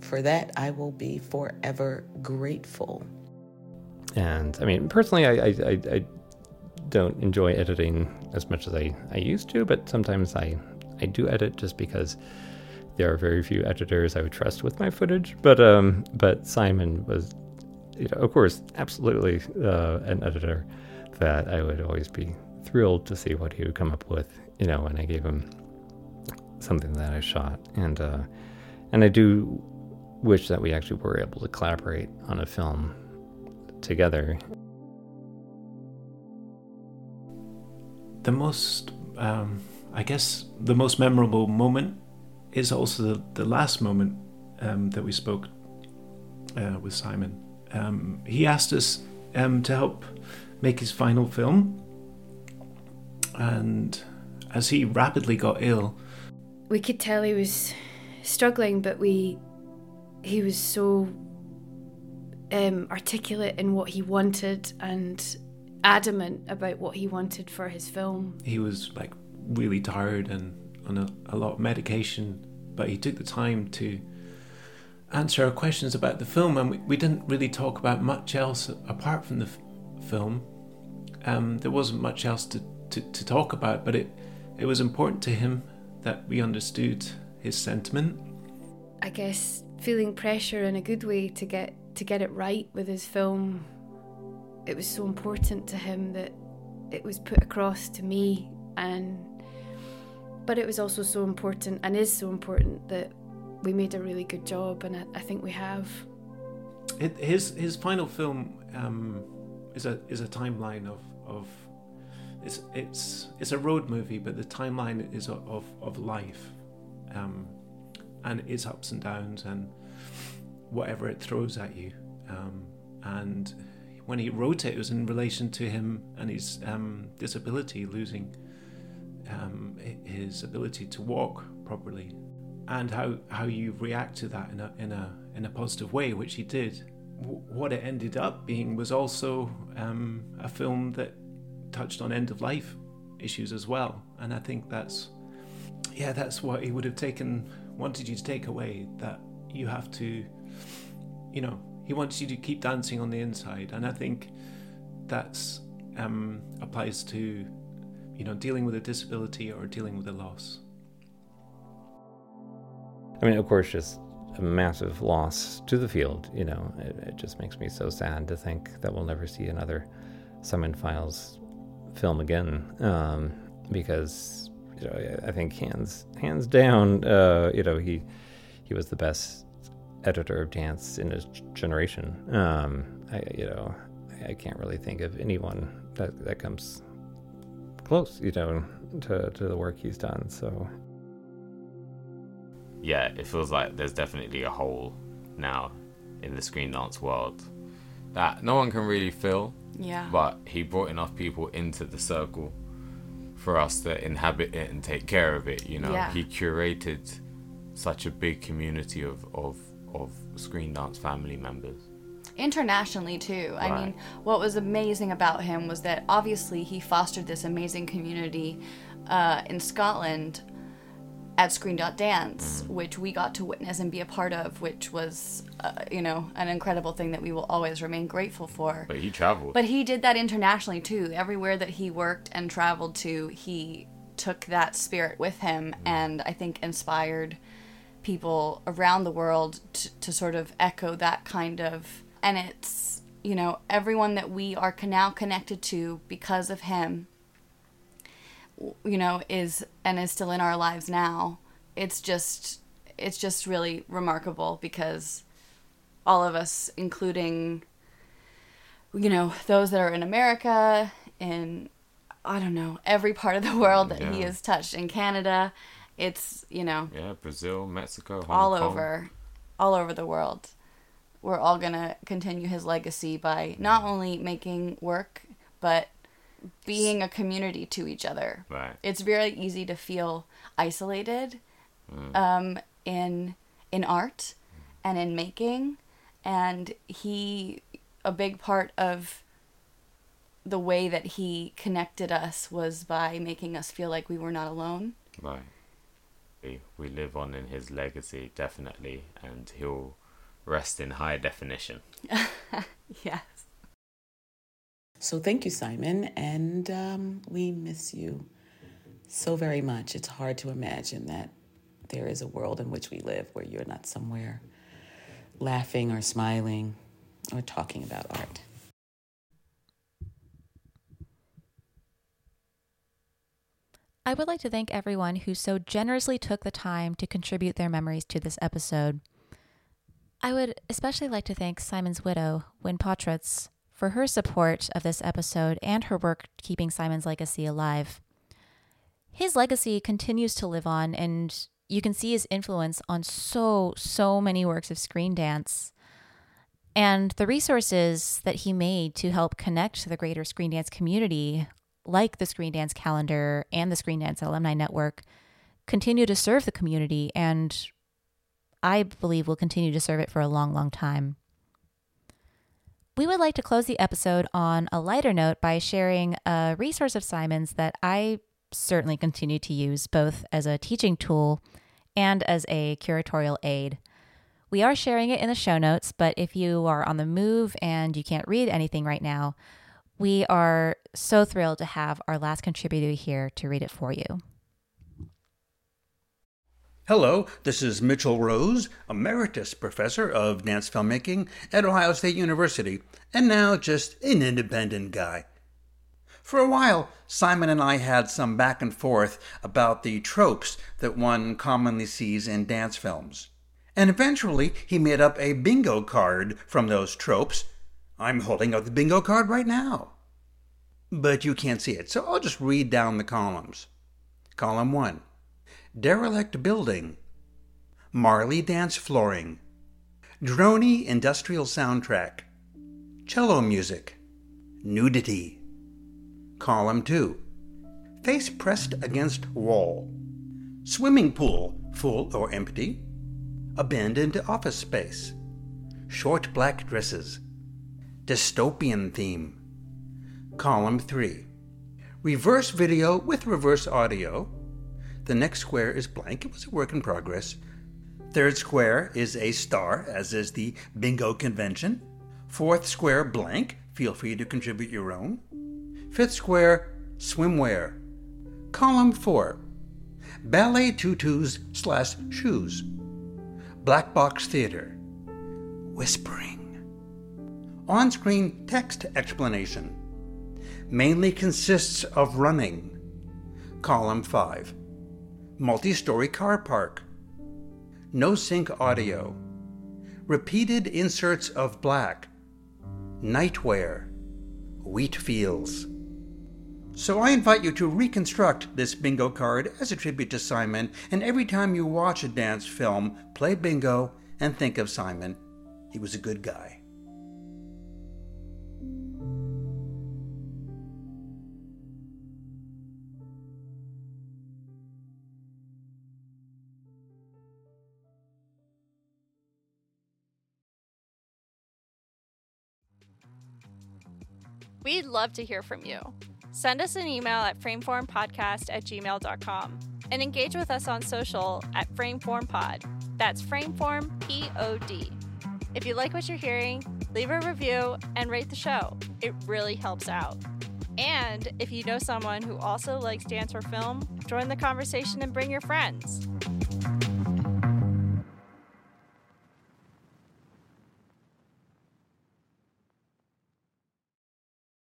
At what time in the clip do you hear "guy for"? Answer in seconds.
394.92-396.40